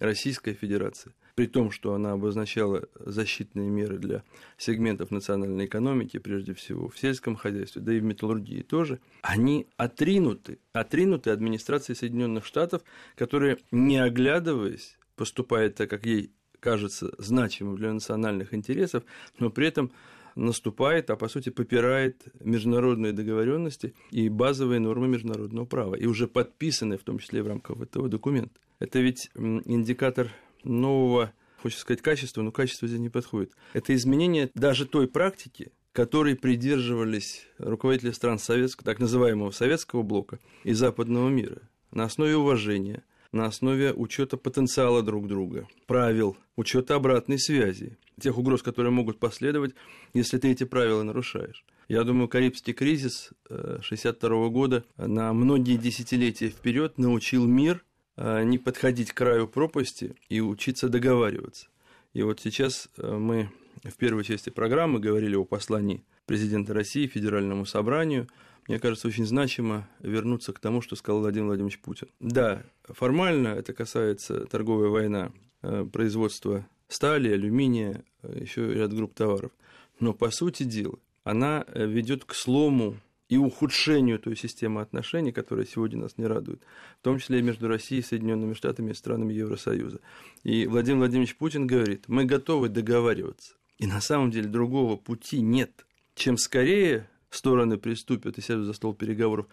Российская 0.00 0.54
Федерация– 0.54 1.12
при 1.38 1.46
том, 1.46 1.70
что 1.70 1.94
она 1.94 2.14
обозначала 2.14 2.88
защитные 2.98 3.70
меры 3.70 3.98
для 3.98 4.24
сегментов 4.56 5.12
национальной 5.12 5.66
экономики, 5.66 6.18
прежде 6.18 6.52
всего 6.52 6.88
в 6.88 6.98
сельском 6.98 7.36
хозяйстве, 7.36 7.80
да 7.80 7.92
и 7.92 8.00
в 8.00 8.02
металлургии 8.02 8.62
тоже, 8.62 8.98
они 9.22 9.68
отринуты, 9.76 10.58
отринуты 10.72 11.30
администрацией 11.30 11.94
Соединенных 11.94 12.44
Штатов, 12.44 12.82
которая, 13.14 13.56
не 13.70 13.98
оглядываясь, 13.98 14.98
поступает 15.14 15.76
так, 15.76 15.88
как 15.88 16.06
ей 16.06 16.32
кажется 16.58 17.12
значимым 17.18 17.76
для 17.76 17.92
национальных 17.92 18.52
интересов, 18.52 19.04
но 19.38 19.48
при 19.48 19.68
этом 19.68 19.92
наступает, 20.34 21.08
а 21.10 21.14
по 21.14 21.28
сути 21.28 21.50
попирает 21.50 22.24
международные 22.40 23.12
договоренности 23.12 23.94
и 24.10 24.28
базовые 24.28 24.80
нормы 24.80 25.06
международного 25.06 25.66
права, 25.66 25.94
и 25.94 26.06
уже 26.06 26.26
подписанные 26.26 26.98
в 26.98 27.04
том 27.04 27.20
числе 27.20 27.44
в 27.44 27.46
рамках 27.46 27.80
этого 27.80 28.08
документа. 28.08 28.58
Это 28.80 28.98
ведь 28.98 29.30
индикатор 29.36 30.32
нового, 30.64 31.32
хочется 31.62 31.82
сказать, 31.82 32.02
качества, 32.02 32.42
но 32.42 32.52
качество 32.52 32.88
здесь 32.88 33.00
не 33.00 33.10
подходит. 33.10 33.52
Это 33.72 33.94
изменение 33.94 34.50
даже 34.54 34.86
той 34.86 35.06
практики, 35.06 35.72
которой 35.92 36.36
придерживались 36.36 37.46
руководители 37.58 38.12
стран 38.12 38.38
советского, 38.38 38.84
так 38.84 39.00
называемого 39.00 39.50
советского 39.50 40.02
блока 40.02 40.38
и 40.64 40.72
западного 40.72 41.28
мира 41.28 41.62
на 41.90 42.04
основе 42.04 42.36
уважения, 42.36 43.02
на 43.32 43.46
основе 43.46 43.92
учета 43.92 44.36
потенциала 44.36 45.02
друг 45.02 45.26
друга, 45.26 45.66
правил, 45.86 46.36
учета 46.56 46.94
обратной 46.94 47.38
связи, 47.38 47.98
тех 48.20 48.38
угроз, 48.38 48.62
которые 48.62 48.92
могут 48.92 49.18
последовать, 49.18 49.74
если 50.14 50.38
ты 50.38 50.50
эти 50.50 50.64
правила 50.64 51.02
нарушаешь. 51.02 51.64
Я 51.88 52.04
думаю, 52.04 52.28
Карибский 52.28 52.74
кризис 52.74 53.30
1962 53.48 54.30
э, 54.30 54.48
года 54.50 54.84
на 54.98 55.32
многие 55.32 55.76
десятилетия 55.76 56.48
вперед 56.48 56.98
научил 56.98 57.46
мир 57.46 57.84
не 58.18 58.58
подходить 58.58 59.12
к 59.12 59.16
краю 59.16 59.46
пропасти 59.46 60.14
и 60.28 60.40
учиться 60.40 60.88
договариваться. 60.88 61.68
И 62.14 62.22
вот 62.22 62.40
сейчас 62.40 62.88
э, 62.96 63.16
мы 63.16 63.50
в 63.84 63.96
первой 63.96 64.24
части 64.24 64.50
программы 64.50 64.98
говорили 64.98 65.36
о 65.36 65.44
послании 65.44 66.04
президента 66.26 66.74
России 66.74 67.06
Федеральному 67.06 67.64
собранию. 67.64 68.28
Мне 68.66 68.78
кажется, 68.78 69.08
очень 69.08 69.26
значимо 69.26 69.88
вернуться 70.00 70.52
к 70.52 70.58
тому, 70.58 70.82
что 70.82 70.96
сказал 70.96 71.20
Владимир 71.20 71.46
Владимирович 71.46 71.78
Путин. 71.80 72.08
Да, 72.20 72.64
формально 72.84 73.48
это 73.48 73.72
касается 73.72 74.46
торговая 74.46 74.88
война 74.88 75.32
э, 75.62 75.86
производства 75.90 76.66
стали, 76.88 77.30
алюминия, 77.30 78.04
э, 78.22 78.38
еще 78.40 78.74
ряд 78.74 78.92
групп 78.92 79.14
товаров. 79.14 79.52
Но, 80.00 80.12
по 80.12 80.30
сути 80.30 80.62
дела, 80.62 80.98
она 81.24 81.66
ведет 81.74 82.24
к 82.24 82.34
слому 82.34 82.96
и 83.28 83.36
ухудшению 83.36 84.18
той 84.18 84.36
системы 84.36 84.80
отношений, 84.80 85.32
которая 85.32 85.66
сегодня 85.66 86.00
нас 86.00 86.16
не 86.16 86.26
радует, 86.26 86.62
в 87.00 87.04
том 87.04 87.18
числе 87.18 87.40
и 87.40 87.42
между 87.42 87.68
Россией, 87.68 88.02
Соединенными 88.02 88.54
Штатами 88.54 88.90
и 88.90 88.94
странами 88.94 89.34
Евросоюза. 89.34 90.00
И 90.44 90.66
Владимир 90.66 90.98
Владимирович 90.98 91.36
Путин 91.36 91.66
говорит, 91.66 92.04
мы 92.08 92.24
готовы 92.24 92.68
договариваться. 92.68 93.54
И 93.78 93.86
на 93.86 94.00
самом 94.00 94.30
деле 94.30 94.48
другого 94.48 94.96
пути 94.96 95.40
нет. 95.40 95.86
Чем 96.14 96.36
скорее 96.36 97.08
стороны 97.30 97.76
приступят 97.76 98.38
и 98.38 98.40
сядут 98.40 98.66
за 98.66 98.72
стол 98.72 98.94
переговоров 98.94 99.46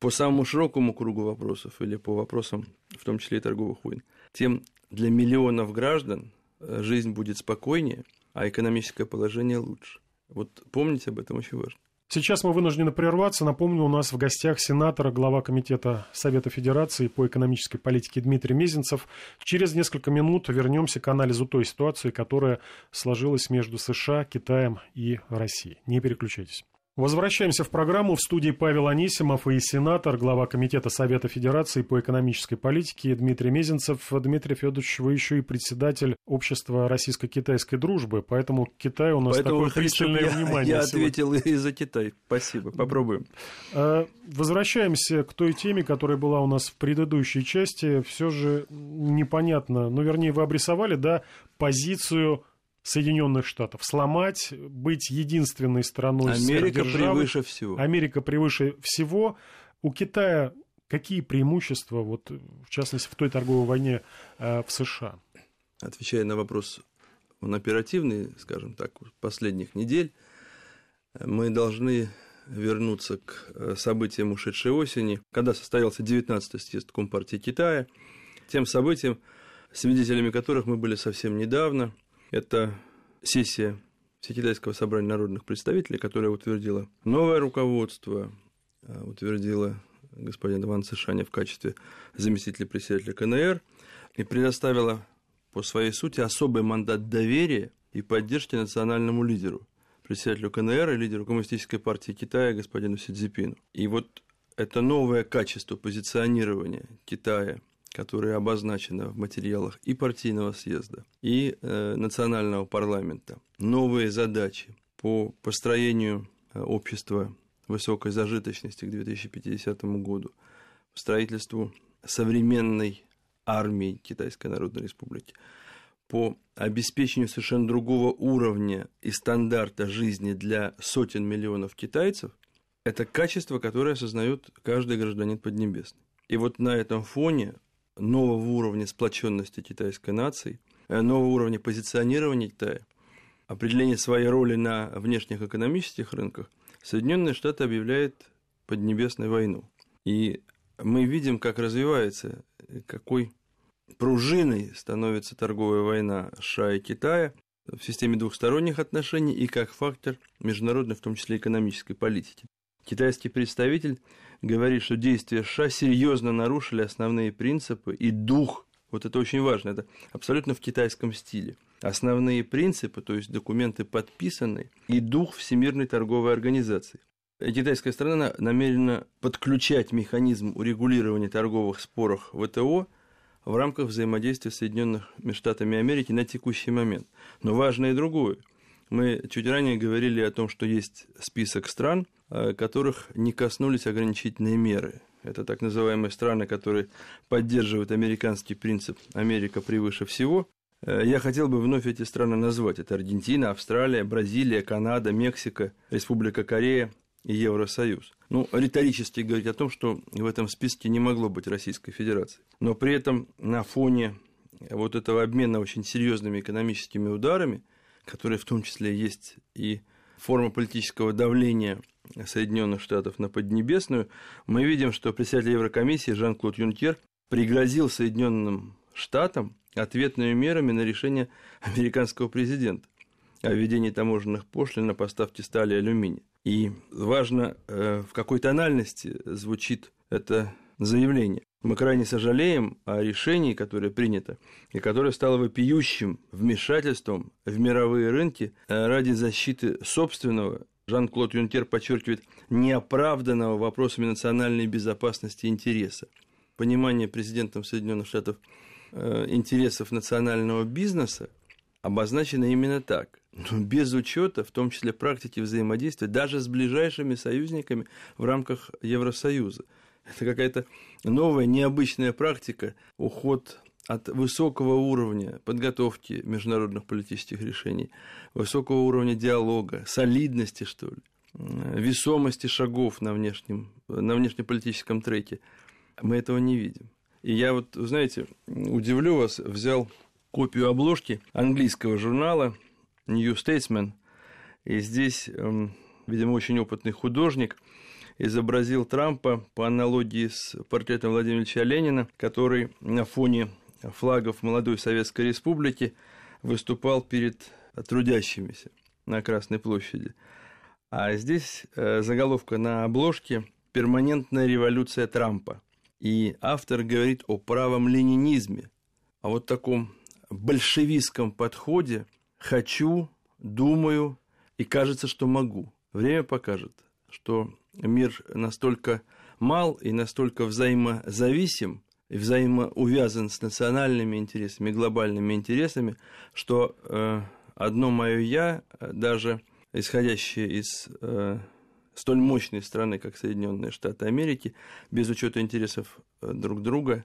по 0.00 0.10
самому 0.10 0.44
широкому 0.44 0.94
кругу 0.94 1.22
вопросов 1.22 1.80
или 1.80 1.96
по 1.96 2.14
вопросам, 2.14 2.66
в 2.88 3.04
том 3.04 3.18
числе 3.18 3.38
и 3.38 3.40
торговых 3.40 3.84
войн, 3.84 4.02
тем 4.32 4.64
для 4.90 5.10
миллионов 5.10 5.72
граждан 5.72 6.32
э, 6.60 6.82
жизнь 6.82 7.12
будет 7.12 7.38
спокойнее, 7.38 8.04
а 8.32 8.48
экономическое 8.48 9.04
положение 9.04 9.58
лучше. 9.58 10.00
Вот 10.28 10.64
помните 10.72 11.10
об 11.10 11.20
этом 11.20 11.36
очень 11.36 11.58
важно. 11.58 11.78
Сейчас 12.14 12.44
мы 12.44 12.52
вынуждены 12.52 12.92
прерваться. 12.92 13.44
Напомню, 13.44 13.82
у 13.82 13.88
нас 13.88 14.12
в 14.12 14.16
гостях 14.16 14.60
сенатор, 14.60 15.10
глава 15.10 15.42
Комитета 15.42 16.06
Совета 16.12 16.48
Федерации 16.48 17.08
по 17.08 17.26
экономической 17.26 17.76
политике 17.76 18.20
Дмитрий 18.20 18.54
Мезенцев. 18.54 19.08
Через 19.42 19.74
несколько 19.74 20.12
минут 20.12 20.48
вернемся 20.48 21.00
к 21.00 21.08
анализу 21.08 21.44
той 21.44 21.64
ситуации, 21.64 22.10
которая 22.10 22.60
сложилась 22.92 23.50
между 23.50 23.78
США, 23.78 24.22
Китаем 24.22 24.78
и 24.94 25.18
Россией. 25.28 25.78
Не 25.86 25.98
переключайтесь. 25.98 26.64
Возвращаемся 26.96 27.64
в 27.64 27.70
программу. 27.70 28.14
В 28.14 28.20
студии 28.20 28.52
Павел 28.52 28.86
Анисимов 28.86 29.48
и 29.48 29.58
сенатор, 29.58 30.16
глава 30.16 30.46
Комитета 30.46 30.90
Совета 30.90 31.26
Федерации 31.26 31.82
по 31.82 31.98
экономической 31.98 32.54
политике 32.54 33.16
Дмитрий 33.16 33.50
Мезенцев. 33.50 33.98
Дмитрий 34.12 34.54
Федорович, 34.54 35.00
вы 35.00 35.14
еще 35.14 35.38
и 35.38 35.40
председатель 35.40 36.14
общества 36.24 36.88
российско-китайской 36.88 37.78
дружбы, 37.78 38.22
поэтому 38.22 38.68
Китай 38.78 39.10
у 39.10 39.18
нас 39.18 39.34
поэтому 39.34 39.66
такое 39.66 39.82
пристальное 39.82 40.20
я, 40.20 40.30
внимание. 40.30 40.74
Я 40.74 40.80
ответил 40.82 41.34
и 41.34 41.54
за 41.54 41.72
Китай. 41.72 42.14
Спасибо. 42.26 42.70
Попробуем. 42.70 43.26
Э, 43.72 44.06
возвращаемся 44.28 45.24
к 45.24 45.34
той 45.34 45.52
теме, 45.52 45.82
которая 45.82 46.16
была 46.16 46.42
у 46.42 46.46
нас 46.46 46.68
в 46.68 46.76
предыдущей 46.76 47.44
части. 47.44 48.02
Все 48.02 48.30
же 48.30 48.66
непонятно, 48.70 49.90
ну, 49.90 50.00
вернее, 50.02 50.30
вы 50.30 50.42
обрисовали, 50.42 50.94
да, 50.94 51.22
позицию 51.58 52.44
Соединенных 52.84 53.46
Штатов. 53.46 53.82
Сломать, 53.82 54.52
быть 54.52 55.10
единственной 55.10 55.82
страной 55.82 56.34
Америка 56.34 56.84
превыше 56.84 57.42
всего. 57.42 57.78
Америка 57.78 58.20
превыше 58.20 58.76
всего. 58.82 59.36
У 59.80 59.90
Китая 59.90 60.52
какие 60.88 61.22
преимущества, 61.22 62.02
вот, 62.02 62.30
в 62.30 62.68
частности, 62.68 63.08
в 63.10 63.14
той 63.14 63.30
торговой 63.30 63.66
войне 63.66 64.02
э, 64.38 64.62
в 64.62 64.70
США? 64.70 65.18
Отвечая 65.80 66.24
на 66.24 66.36
вопрос, 66.36 66.80
он 67.40 67.54
оперативный, 67.54 68.34
скажем 68.38 68.74
так, 68.74 68.92
последних 69.18 69.74
недель, 69.74 70.12
мы 71.18 71.48
должны 71.48 72.10
вернуться 72.46 73.16
к 73.16 73.50
э, 73.54 73.74
событиям 73.78 74.32
ушедшей 74.32 74.72
осени, 74.72 75.20
когда 75.32 75.54
состоялся 75.54 76.02
19-й 76.02 76.60
съезд 76.60 76.92
Компартии 76.92 77.38
Китая, 77.38 77.86
тем 78.48 78.66
событиям, 78.66 79.18
свидетелями 79.72 80.30
которых 80.30 80.66
мы 80.66 80.76
были 80.76 80.96
совсем 80.96 81.38
недавно– 81.38 81.94
это 82.34 82.74
сессия 83.22 83.80
Всекитайского 84.20 84.72
собрания 84.72 85.06
народных 85.06 85.44
представителей, 85.44 85.98
которая 85.98 86.32
утвердила 86.32 86.88
новое 87.04 87.38
руководство, 87.38 88.32
а, 88.82 89.04
утвердила 89.04 89.80
господин 90.16 90.64
Иван 90.64 90.82
Цышаня 90.82 91.24
в 91.24 91.30
качестве 91.30 91.76
заместителя 92.14 92.66
председателя 92.66 93.12
КНР 93.12 93.62
и 94.16 94.24
предоставила 94.24 95.06
по 95.52 95.62
своей 95.62 95.92
сути 95.92 96.20
особый 96.20 96.64
мандат 96.64 97.08
доверия 97.08 97.70
и 97.92 98.02
поддержки 98.02 98.56
национальному 98.56 99.22
лидеру, 99.22 99.68
председателю 100.02 100.50
КНР 100.50 100.90
и 100.90 100.96
лидеру 100.96 101.24
Коммунистической 101.24 101.78
партии 101.78 102.12
Китая 102.12 102.52
господину 102.52 102.96
Си 102.96 103.12
Цзипину. 103.12 103.56
И 103.72 103.86
вот 103.86 104.24
это 104.56 104.80
новое 104.80 105.22
качество 105.22 105.76
позиционирования 105.76 106.88
Китая 107.04 107.60
которое 107.94 108.34
обозначено 108.34 109.08
в 109.08 109.16
материалах 109.16 109.78
и 109.84 109.94
партийного 109.94 110.52
съезда, 110.52 111.04
и 111.22 111.56
э, 111.62 111.94
национального 111.96 112.64
парламента, 112.64 113.38
новые 113.58 114.10
задачи 114.10 114.76
по 114.96 115.32
построению 115.42 116.28
э, 116.52 116.60
общества 116.60 117.34
высокой 117.68 118.10
зажиточности 118.10 118.84
к 118.84 118.90
2050 118.90 119.80
году, 120.02 120.32
по 120.92 120.98
строительству 120.98 121.72
современной 122.04 123.04
армии 123.46 124.00
Китайской 124.02 124.48
Народной 124.48 124.82
Республики, 124.82 125.32
по 126.08 126.36
обеспечению 126.56 127.28
совершенно 127.28 127.68
другого 127.68 128.12
уровня 128.12 128.88
и 129.02 129.12
стандарта 129.12 129.86
жизни 129.86 130.32
для 130.32 130.74
сотен 130.80 131.24
миллионов 131.24 131.76
китайцев, 131.76 132.32
это 132.84 133.04
качество, 133.04 133.60
которое 133.60 133.92
осознает 133.92 134.50
каждый 134.62 134.96
гражданин 134.96 135.38
Поднебесный. 135.38 136.02
И 136.28 136.36
вот 136.36 136.58
на 136.58 136.70
этом 136.70 137.04
фоне 137.04 137.54
нового 137.96 138.48
уровня 138.48 138.86
сплоченности 138.86 139.60
китайской 139.60 140.10
нации, 140.10 140.60
э, 140.88 141.00
нового 141.00 141.28
уровня 141.28 141.58
позиционирования 141.58 142.48
Китая, 142.48 142.80
определения 143.46 143.96
своей 143.96 144.28
роли 144.28 144.54
на 144.54 144.90
внешних 144.94 145.42
экономических 145.42 146.12
рынках, 146.12 146.50
Соединенные 146.82 147.34
Штаты 147.34 147.64
объявляют 147.64 148.30
Поднебесную 148.66 149.30
войну. 149.30 149.64
И 150.04 150.42
мы 150.78 151.04
видим, 151.04 151.38
как 151.38 151.58
развивается, 151.58 152.44
какой 152.86 153.30
пружиной 153.98 154.72
становится 154.74 155.36
торговая 155.36 155.82
война 155.82 156.30
США 156.38 156.72
и 156.74 156.80
Китая 156.80 157.34
в 157.66 157.82
системе 157.82 158.16
двухсторонних 158.16 158.78
отношений 158.78 159.34
и 159.34 159.46
как 159.46 159.72
фактор 159.72 160.18
международной, 160.40 160.94
в 160.94 161.00
том 161.00 161.14
числе 161.14 161.36
экономической 161.36 161.94
политики. 161.94 162.46
Китайский 162.84 163.28
представитель 163.30 164.00
говорит, 164.42 164.82
что 164.82 164.96
действия 164.96 165.42
США 165.42 165.70
серьезно 165.70 166.32
нарушили 166.32 166.82
основные 166.82 167.32
принципы 167.32 167.94
и 167.94 168.10
дух. 168.10 168.66
Вот 168.90 169.06
это 169.06 169.18
очень 169.18 169.40
важно, 169.40 169.70
это 169.70 169.86
абсолютно 170.12 170.54
в 170.54 170.60
китайском 170.60 171.12
стиле. 171.12 171.56
Основные 171.80 172.44
принципы, 172.44 173.00
то 173.02 173.14
есть 173.14 173.30
документы 173.30 173.84
подписаны, 173.84 174.70
и 174.88 175.00
дух 175.00 175.34
Всемирной 175.34 175.86
торговой 175.86 176.32
организации. 176.32 177.00
Китайская 177.40 177.92
страна 177.92 178.34
намерена 178.38 179.06
подключать 179.20 179.92
механизм 179.92 180.52
урегулирования 180.54 181.28
торговых 181.28 181.80
споров 181.80 182.32
ВТО 182.32 182.86
в 183.44 183.56
рамках 183.56 183.88
взаимодействия 183.88 184.50
с 184.50 184.56
Соединенными 184.56 185.32
Штатами 185.32 185.76
Америки 185.76 186.12
на 186.12 186.24
текущий 186.24 186.70
момент. 186.70 187.08
Но 187.42 187.54
важно 187.54 187.86
и 187.86 187.94
другое. 187.94 188.36
Мы 188.94 189.22
чуть 189.28 189.46
ранее 189.46 189.76
говорили 189.76 190.20
о 190.20 190.30
том, 190.30 190.48
что 190.48 190.66
есть 190.66 191.06
список 191.18 191.68
стран, 191.68 192.06
Э, 192.30 192.52
которых 192.52 193.10
не 193.14 193.32
коснулись 193.32 193.86
ограничительные 193.86 194.56
меры. 194.56 195.02
Это 195.22 195.44
так 195.44 195.60
называемые 195.60 196.10
страны, 196.10 196.46
которые 196.46 196.88
поддерживают 197.28 197.92
американский 197.92 198.54
принцип 198.54 198.98
«Америка 199.12 199.60
превыше 199.60 200.04
всего». 200.04 200.48
Э, 200.80 201.02
я 201.04 201.20
хотел 201.20 201.48
бы 201.48 201.60
вновь 201.60 201.86
эти 201.86 202.02
страны 202.02 202.34
назвать. 202.34 202.80
Это 202.80 202.96
Аргентина, 202.96 203.50
Австралия, 203.50 204.02
Бразилия, 204.02 204.62
Канада, 204.62 205.12
Мексика, 205.12 205.72
Республика 205.90 206.42
Корея 206.42 206.90
и 207.24 207.34
Евросоюз. 207.34 208.14
Ну, 208.30 208.48
риторически 208.50 209.20
говорить 209.20 209.46
о 209.46 209.54
том, 209.54 209.70
что 209.70 210.00
в 210.10 210.26
этом 210.26 210.48
списке 210.48 210.88
не 210.88 210.98
могло 210.98 211.28
быть 211.28 211.46
Российской 211.46 211.92
Федерации. 211.92 212.40
Но 212.58 212.74
при 212.74 212.94
этом 212.94 213.28
на 213.38 213.62
фоне 213.62 214.16
вот 214.70 214.96
этого 214.96 215.22
обмена 215.22 215.60
очень 215.60 215.84
серьезными 215.84 216.40
экономическими 216.40 217.10
ударами, 217.10 217.62
которые 218.04 218.38
в 218.38 218.44
том 218.44 218.62
числе 218.62 218.96
есть 218.96 219.36
и 219.54 219.80
форма 220.18 220.50
политического 220.50 221.12
давления 221.12 221.80
Соединенных 222.26 222.80
Штатов 222.80 223.18
на 223.18 223.28
Поднебесную, 223.28 224.08
мы 224.46 224.64
видим, 224.64 224.92
что 224.92 225.12
председатель 225.12 225.52
Еврокомиссии 225.52 226.12
Жан-Клод 226.12 226.58
Юнкер 226.58 226.98
пригрозил 227.28 227.88
Соединенным 227.88 228.76
Штатам 228.92 229.56
ответными 229.74 230.32
мерами 230.34 230.72
на 230.72 230.82
решение 230.82 231.28
американского 231.60 232.28
президента 232.28 232.88
о 233.42 233.52
введении 233.52 233.90
таможенных 233.90 234.46
пошлин 234.46 234.86
на 234.86 234.94
поставки 234.94 235.42
стали 235.42 235.74
и 235.74 235.78
алюминия. 235.78 236.22
И 236.44 236.72
важно, 236.90 237.56
э, 237.68 238.02
в 238.08 238.12
какой 238.12 238.38
тональности 238.38 239.20
звучит 239.24 239.92
это 240.10 240.54
заявление. 240.78 241.42
Мы 241.64 241.76
крайне 241.76 242.04
сожалеем 242.04 242.76
о 242.84 243.02
решении, 243.02 243.54
которое 243.54 243.88
принято, 243.88 244.36
и 244.70 244.80
которое 244.80 245.12
стало 245.12 245.38
вопиющим 245.38 246.20
вмешательством 246.30 247.32
в 247.46 247.58
мировые 247.58 248.10
рынки 248.10 248.52
э, 248.68 248.86
ради 248.86 249.12
защиты 249.12 249.78
собственного 249.82 250.66
Жан-Клод 250.86 251.32
Юнкер 251.32 251.64
подчеркивает 251.64 252.22
неоправданного 252.50 253.56
вопросами 253.56 254.04
национальной 254.04 254.66
безопасности 254.66 255.46
интереса. 255.46 256.06
Понимание 256.56 257.08
президентом 257.08 257.64
Соединенных 257.64 258.08
Штатов 258.08 258.36
э, 258.92 259.24
интересов 259.28 259.90
национального 259.90 260.64
бизнеса 260.64 261.30
обозначено 261.80 262.44
именно 262.44 262.82
так. 262.82 263.20
Но 263.32 263.58
без 263.60 263.94
учета, 263.94 264.44
в 264.44 264.50
том 264.50 264.68
числе 264.68 264.92
практики 264.92 265.40
взаимодействия, 265.40 266.08
даже 266.08 266.40
с 266.40 266.46
ближайшими 266.46 267.14
союзниками 267.14 267.86
в 268.18 268.26
рамках 268.26 268.70
Евросоюза. 268.82 269.64
Это 270.04 270.24
какая-то 270.24 270.66
новая, 271.02 271.46
необычная 271.46 272.12
практика, 272.12 272.74
уход 272.98 273.60
от 273.86 274.08
высокого 274.08 274.74
уровня 274.74 275.40
подготовки 275.44 276.20
международных 276.24 276.84
политических 276.84 277.40
решений, 277.40 277.90
высокого 278.32 278.80
уровня 278.80 279.14
диалога, 279.14 279.84
солидности, 279.86 280.64
что 280.64 280.86
ли, 280.86 280.96
весомости 281.34 282.46
шагов 282.46 283.00
на, 283.00 283.12
внешнем, 283.12 283.70
на 283.88 284.14
внешнеполитическом 284.14 285.02
треке, 285.02 285.40
мы 286.00 286.16
этого 286.16 286.38
не 286.38 286.56
видим. 286.56 286.88
И 287.22 287.32
я 287.32 287.52
вот, 287.52 287.68
знаете, 287.74 288.26
удивлю 288.46 289.16
вас, 289.16 289.38
взял 289.38 289.90
копию 290.30 290.68
обложки 290.68 291.20
английского 291.32 291.96
журнала 291.96 292.54
New 293.06 293.34
Statesman, 293.34 293.92
и 294.64 294.78
здесь, 294.80 295.28
эм, 295.28 295.74
видимо, 296.06 296.32
очень 296.32 296.58
опытный 296.58 296.92
художник 296.92 297.56
изобразил 298.18 298.84
Трампа 298.84 299.44
по 299.54 299.66
аналогии 299.66 300.28
с 300.28 300.56
портретом 300.68 301.12
Владимира 301.12 301.38
Ильича 301.38 301.62
Ленина, 301.62 302.08
который 302.16 302.70
на 302.80 303.04
фоне 303.04 303.50
флагов 303.82 304.42
молодой 304.42 304.78
Советской 304.78 305.26
Республики 305.26 305.94
выступал 306.42 307.02
перед 307.02 307.50
трудящимися 307.88 308.70
на 309.06 309.22
Красной 309.22 309.58
площади. 309.58 310.14
А 310.90 311.16
здесь 311.16 311.66
э, 311.74 312.02
заголовка 312.02 312.56
на 312.56 312.84
обложке 312.84 313.44
«Перманентная 313.72 314.46
революция 314.46 315.06
Трампа». 315.06 315.60
И 315.98 316.36
автор 316.40 316.82
говорит 316.82 317.24
о 317.26 317.38
правом 317.38 317.88
ленинизме, 317.88 318.70
о 319.22 319.30
вот 319.30 319.46
таком 319.46 319.92
большевистском 320.30 321.32
подходе 321.32 322.06
«хочу, 322.38 323.08
думаю 323.38 324.18
и 324.56 324.64
кажется, 324.64 325.08
что 325.08 325.26
могу». 325.26 325.72
Время 325.92 326.22
покажет, 326.22 326.83
что 327.14 327.54
мир 327.74 328.24
настолько 328.28 329.02
мал 329.38 329.74
и 329.74 329.92
настолько 329.92 330.46
взаимозависим, 330.46 331.82
и 332.08 332.16
взаимоувязан 332.16 333.30
с 333.30 333.40
национальными 333.40 334.16
интересами, 334.16 334.72
глобальными 334.72 335.34
интересами, 335.34 335.96
что 336.32 336.76
э, 336.84 337.22
одно 337.54 337.90
мое 337.90 338.18
я, 338.18 338.62
даже 338.80 339.40
исходящее 339.72 340.58
из 340.60 340.88
э, 341.00 341.38
столь 341.94 342.18
мощной 342.18 342.62
страны, 342.62 342.98
как 342.98 343.16
Соединенные 343.16 343.70
Штаты 343.70 344.06
Америки, 344.06 344.54
без 344.90 345.08
учета 345.08 345.40
интересов 345.40 346.00
э, 346.20 346.32
друг 346.32 346.62
друга, 346.62 347.04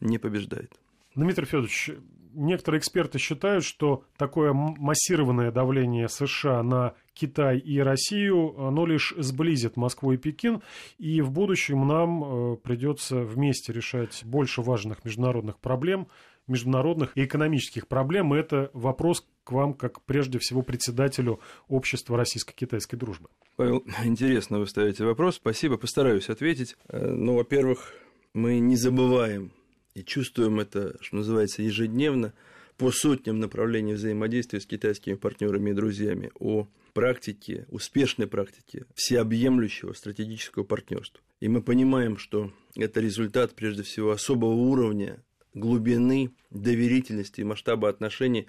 не 0.00 0.18
побеждает. 0.18 0.80
Дмитрий 1.14 1.44
Федорович, 1.44 1.90
некоторые 2.32 2.78
эксперты 2.78 3.18
считают, 3.18 3.64
что 3.64 4.04
такое 4.16 4.52
массированное 4.52 5.52
давление 5.52 6.08
США 6.08 6.62
на 6.62 6.94
Китай 7.14 7.58
и 7.58 7.78
Россию, 7.78 8.58
оно 8.60 8.86
лишь 8.86 9.14
сблизит 9.16 9.76
Москву 9.76 10.12
и 10.12 10.16
Пекин, 10.16 10.62
и 10.98 11.20
в 11.20 11.30
будущем 11.30 11.86
нам 11.86 12.24
э, 12.24 12.56
придется 12.56 13.20
вместе 13.20 13.72
решать 13.72 14.22
больше 14.24 14.62
важных 14.62 15.04
международных 15.04 15.58
проблем, 15.58 16.08
международных 16.46 17.16
и 17.16 17.24
экономических 17.24 17.86
проблем. 17.88 18.34
И 18.34 18.38
это 18.38 18.70
вопрос 18.72 19.26
к 19.44 19.52
вам, 19.52 19.74
как 19.74 20.02
прежде 20.02 20.38
всего 20.38 20.62
председателю 20.62 21.40
общества 21.68 22.16
российско-китайской 22.16 22.96
дружбы. 22.96 23.28
Павел, 23.56 23.84
интересно 24.04 24.58
вы 24.58 24.66
ставите 24.66 25.04
вопрос. 25.04 25.36
Спасибо, 25.36 25.76
постараюсь 25.76 26.28
ответить. 26.28 26.76
Э, 26.88 27.06
ну, 27.06 27.36
во-первых, 27.36 27.94
мы 28.34 28.58
не 28.58 28.76
забываем 28.76 29.52
и 29.94 30.04
чувствуем 30.04 30.60
это, 30.60 30.96
что 31.00 31.16
называется, 31.16 31.62
ежедневно 31.62 32.32
по 32.80 32.90
сотням 32.92 33.40
направлений 33.40 33.92
взаимодействия 33.92 34.58
с 34.58 34.64
китайскими 34.64 35.12
партнерами 35.12 35.68
и 35.68 35.74
друзьями 35.74 36.30
о 36.40 36.66
практике, 36.94 37.66
успешной 37.68 38.26
практике 38.26 38.86
всеобъемлющего 38.94 39.92
стратегического 39.92 40.64
партнерства. 40.64 41.20
И 41.40 41.48
мы 41.48 41.60
понимаем, 41.60 42.16
что 42.16 42.50
это 42.74 43.00
результат, 43.00 43.54
прежде 43.54 43.82
всего, 43.82 44.12
особого 44.12 44.54
уровня 44.54 45.22
глубины, 45.52 46.30
доверительности 46.48 47.42
и 47.42 47.44
масштаба 47.44 47.90
отношений 47.90 48.46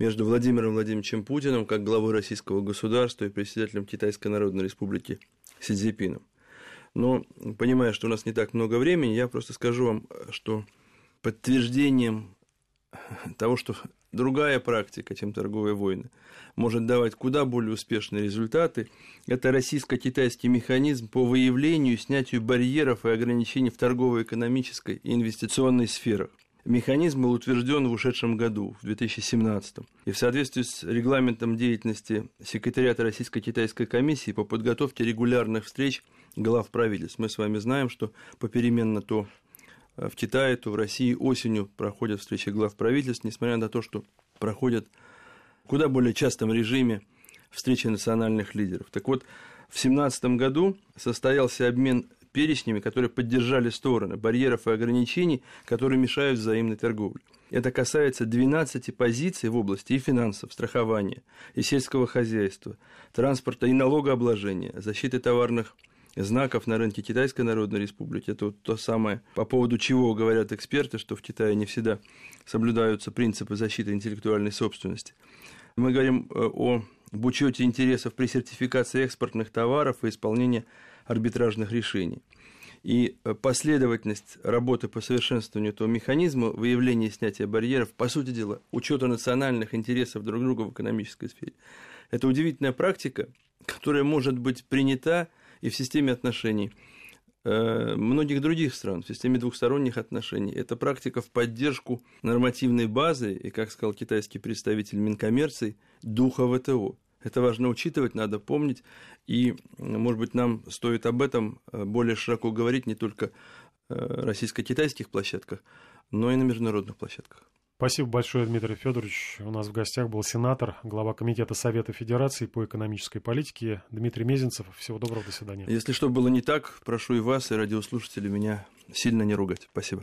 между 0.00 0.24
Владимиром 0.24 0.72
Владимировичем 0.72 1.24
Путиным, 1.24 1.64
как 1.64 1.84
главой 1.84 2.12
российского 2.12 2.60
государства 2.60 3.26
и 3.26 3.30
председателем 3.30 3.86
Китайской 3.86 4.26
Народной 4.26 4.64
Республики 4.64 5.20
Си 5.60 5.74
Цзиньпином. 5.74 6.26
Но, 6.94 7.24
понимая, 7.56 7.92
что 7.92 8.08
у 8.08 8.10
нас 8.10 8.26
не 8.26 8.32
так 8.32 8.54
много 8.54 8.76
времени, 8.76 9.12
я 9.12 9.28
просто 9.28 9.52
скажу 9.52 9.86
вам, 9.86 10.08
что 10.30 10.64
подтверждением 11.22 12.34
того, 13.36 13.56
что 13.56 13.74
другая 14.12 14.60
практика, 14.60 15.14
чем 15.14 15.32
торговые 15.32 15.74
войны, 15.74 16.10
может 16.56 16.86
давать 16.86 17.14
куда 17.14 17.44
более 17.44 17.74
успешные 17.74 18.24
результаты, 18.24 18.88
это 19.26 19.52
российско-китайский 19.52 20.48
механизм 20.48 21.08
по 21.08 21.24
выявлению 21.24 21.94
и 21.94 21.98
снятию 21.98 22.42
барьеров 22.42 23.04
и 23.04 23.10
ограничений 23.10 23.70
в 23.70 23.76
торгово-экономической 23.76 25.00
и 25.02 25.14
инвестиционной 25.14 25.88
сферах. 25.88 26.30
Механизм 26.64 27.22
был 27.22 27.32
утвержден 27.32 27.88
в 27.88 27.92
ушедшем 27.92 28.36
году, 28.36 28.76
в 28.82 28.84
2017. 28.84 29.76
И 30.04 30.10
в 30.10 30.18
соответствии 30.18 30.62
с 30.62 30.82
регламентом 30.82 31.56
деятельности 31.56 32.28
секретариата 32.44 33.04
Российско-Китайской 33.04 33.86
комиссии 33.86 34.32
по 34.32 34.44
подготовке 34.44 35.04
регулярных 35.04 35.64
встреч 35.64 36.02
глав 36.36 36.68
правительств, 36.70 37.18
мы 37.18 37.28
с 37.28 37.38
вами 37.38 37.58
знаем, 37.58 37.88
что 37.88 38.12
попеременно 38.38 39.00
то 39.00 39.26
в 39.98 40.14
Китае, 40.14 40.56
то 40.56 40.70
в 40.70 40.76
России 40.76 41.14
осенью 41.14 41.68
проходят 41.76 42.20
встречи 42.20 42.50
глав 42.50 42.76
правительств, 42.76 43.24
несмотря 43.24 43.56
на 43.56 43.68
то, 43.68 43.82
что 43.82 44.04
проходят 44.38 44.86
в 45.64 45.68
куда 45.68 45.88
более 45.88 46.14
частом 46.14 46.52
режиме 46.52 47.02
встречи 47.50 47.88
национальных 47.88 48.54
лидеров. 48.54 48.86
Так 48.90 49.08
вот, 49.08 49.24
в 49.68 49.74
2017 49.74 50.24
году 50.36 50.76
состоялся 50.96 51.66
обмен 51.66 52.08
перечнями, 52.32 52.80
которые 52.80 53.10
поддержали 53.10 53.70
стороны 53.70 54.16
барьеров 54.16 54.66
и 54.66 54.70
ограничений, 54.70 55.42
которые 55.64 55.98
мешают 55.98 56.38
взаимной 56.38 56.76
торговле. 56.76 57.20
Это 57.50 57.72
касается 57.72 58.26
12 58.26 58.94
позиций 58.94 59.48
в 59.48 59.56
области 59.56 59.94
и 59.94 59.98
финансов, 59.98 60.52
страхования, 60.52 61.22
и 61.54 61.62
сельского 61.62 62.06
хозяйства, 62.06 62.76
транспорта 63.12 63.66
и 63.66 63.72
налогообложения, 63.72 64.72
защиты 64.76 65.18
товарных 65.18 65.74
знаков 66.16 66.66
на 66.66 66.78
рынке 66.78 67.02
Китайской 67.02 67.42
Народной 67.42 67.80
Республики. 67.80 68.30
Это 68.30 68.46
вот 68.46 68.62
то 68.62 68.76
самое, 68.76 69.22
по 69.34 69.44
поводу 69.44 69.78
чего 69.78 70.14
говорят 70.14 70.52
эксперты, 70.52 70.98
что 70.98 71.16
в 71.16 71.22
Китае 71.22 71.54
не 71.54 71.66
всегда 71.66 71.98
соблюдаются 72.44 73.10
принципы 73.10 73.56
защиты 73.56 73.92
интеллектуальной 73.92 74.52
собственности. 74.52 75.14
Мы 75.76 75.92
говорим 75.92 76.28
э, 76.34 76.38
о 76.38 76.82
об 77.12 77.24
учете 77.24 77.64
интересов 77.64 78.14
при 78.14 78.26
сертификации 78.26 79.02
экспортных 79.02 79.50
товаров 79.50 79.98
и 80.02 80.08
исполнении 80.08 80.64
арбитражных 81.06 81.72
решений. 81.72 82.22
И 82.82 83.16
э, 83.24 83.34
последовательность 83.34 84.38
работы 84.44 84.88
по 84.88 85.00
совершенствованию 85.00 85.72
этого 85.72 85.88
механизма 85.88 86.48
выявления 86.48 87.08
и 87.08 87.10
снятия 87.10 87.46
барьеров, 87.46 87.92
по 87.92 88.08
сути 88.08 88.30
дела, 88.30 88.60
учета 88.70 89.06
национальных 89.06 89.74
интересов 89.74 90.24
друг 90.24 90.42
друга 90.42 90.62
в 90.62 90.72
экономической 90.72 91.28
сфере. 91.28 91.54
Это 92.10 92.28
удивительная 92.28 92.72
практика, 92.72 93.28
которая 93.66 94.04
может 94.04 94.38
быть 94.38 94.64
принята 94.64 95.28
и 95.60 95.70
в 95.70 95.76
системе 95.76 96.12
отношений 96.12 96.72
э, 97.44 97.94
многих 97.96 98.40
других 98.40 98.74
стран, 98.74 99.02
в 99.02 99.06
системе 99.06 99.38
двухсторонних 99.38 99.98
отношений. 99.98 100.52
Это 100.52 100.76
практика 100.76 101.20
в 101.20 101.30
поддержку 101.30 102.02
нормативной 102.22 102.86
базы 102.86 103.34
и, 103.34 103.50
как 103.50 103.70
сказал 103.70 103.94
китайский 103.94 104.38
представитель 104.38 104.98
Минкоммерции, 104.98 105.76
духа 106.02 106.46
ВТО. 106.46 106.96
Это 107.22 107.40
важно 107.40 107.68
учитывать, 107.68 108.14
надо 108.14 108.38
помнить. 108.38 108.84
И, 109.26 109.56
может 109.78 110.20
быть, 110.20 110.34
нам 110.34 110.62
стоит 110.70 111.06
об 111.06 111.22
этом 111.22 111.60
э, 111.72 111.84
более 111.84 112.16
широко 112.16 112.52
говорить 112.52 112.86
не 112.86 112.94
только 112.94 113.32
э, 113.88 113.94
российско-китайских 113.94 115.10
площадках, 115.10 115.62
но 116.10 116.30
и 116.32 116.36
на 116.36 116.42
международных 116.42 116.96
площадках. 116.96 117.47
Спасибо 117.78 118.08
большое, 118.08 118.44
Дмитрий 118.44 118.74
Федорович. 118.74 119.36
У 119.38 119.52
нас 119.52 119.68
в 119.68 119.72
гостях 119.72 120.08
был 120.08 120.24
сенатор, 120.24 120.76
глава 120.82 121.14
Комитета 121.14 121.54
Совета 121.54 121.92
Федерации 121.92 122.46
по 122.46 122.64
экономической 122.64 123.20
политике 123.20 123.84
Дмитрий 123.92 124.24
Мезенцев. 124.24 124.66
Всего 124.76 124.98
доброго, 124.98 125.24
до 125.24 125.30
свидания. 125.30 125.64
Если 125.68 125.92
что 125.92 126.08
было 126.08 126.26
не 126.26 126.40
так, 126.40 126.80
прошу 126.84 127.14
и 127.14 127.20
вас, 127.20 127.52
и 127.52 127.54
радиослушателей 127.54 128.30
меня 128.30 128.66
сильно 128.92 129.22
не 129.22 129.36
ругать. 129.36 129.68
Спасибо. 129.70 130.02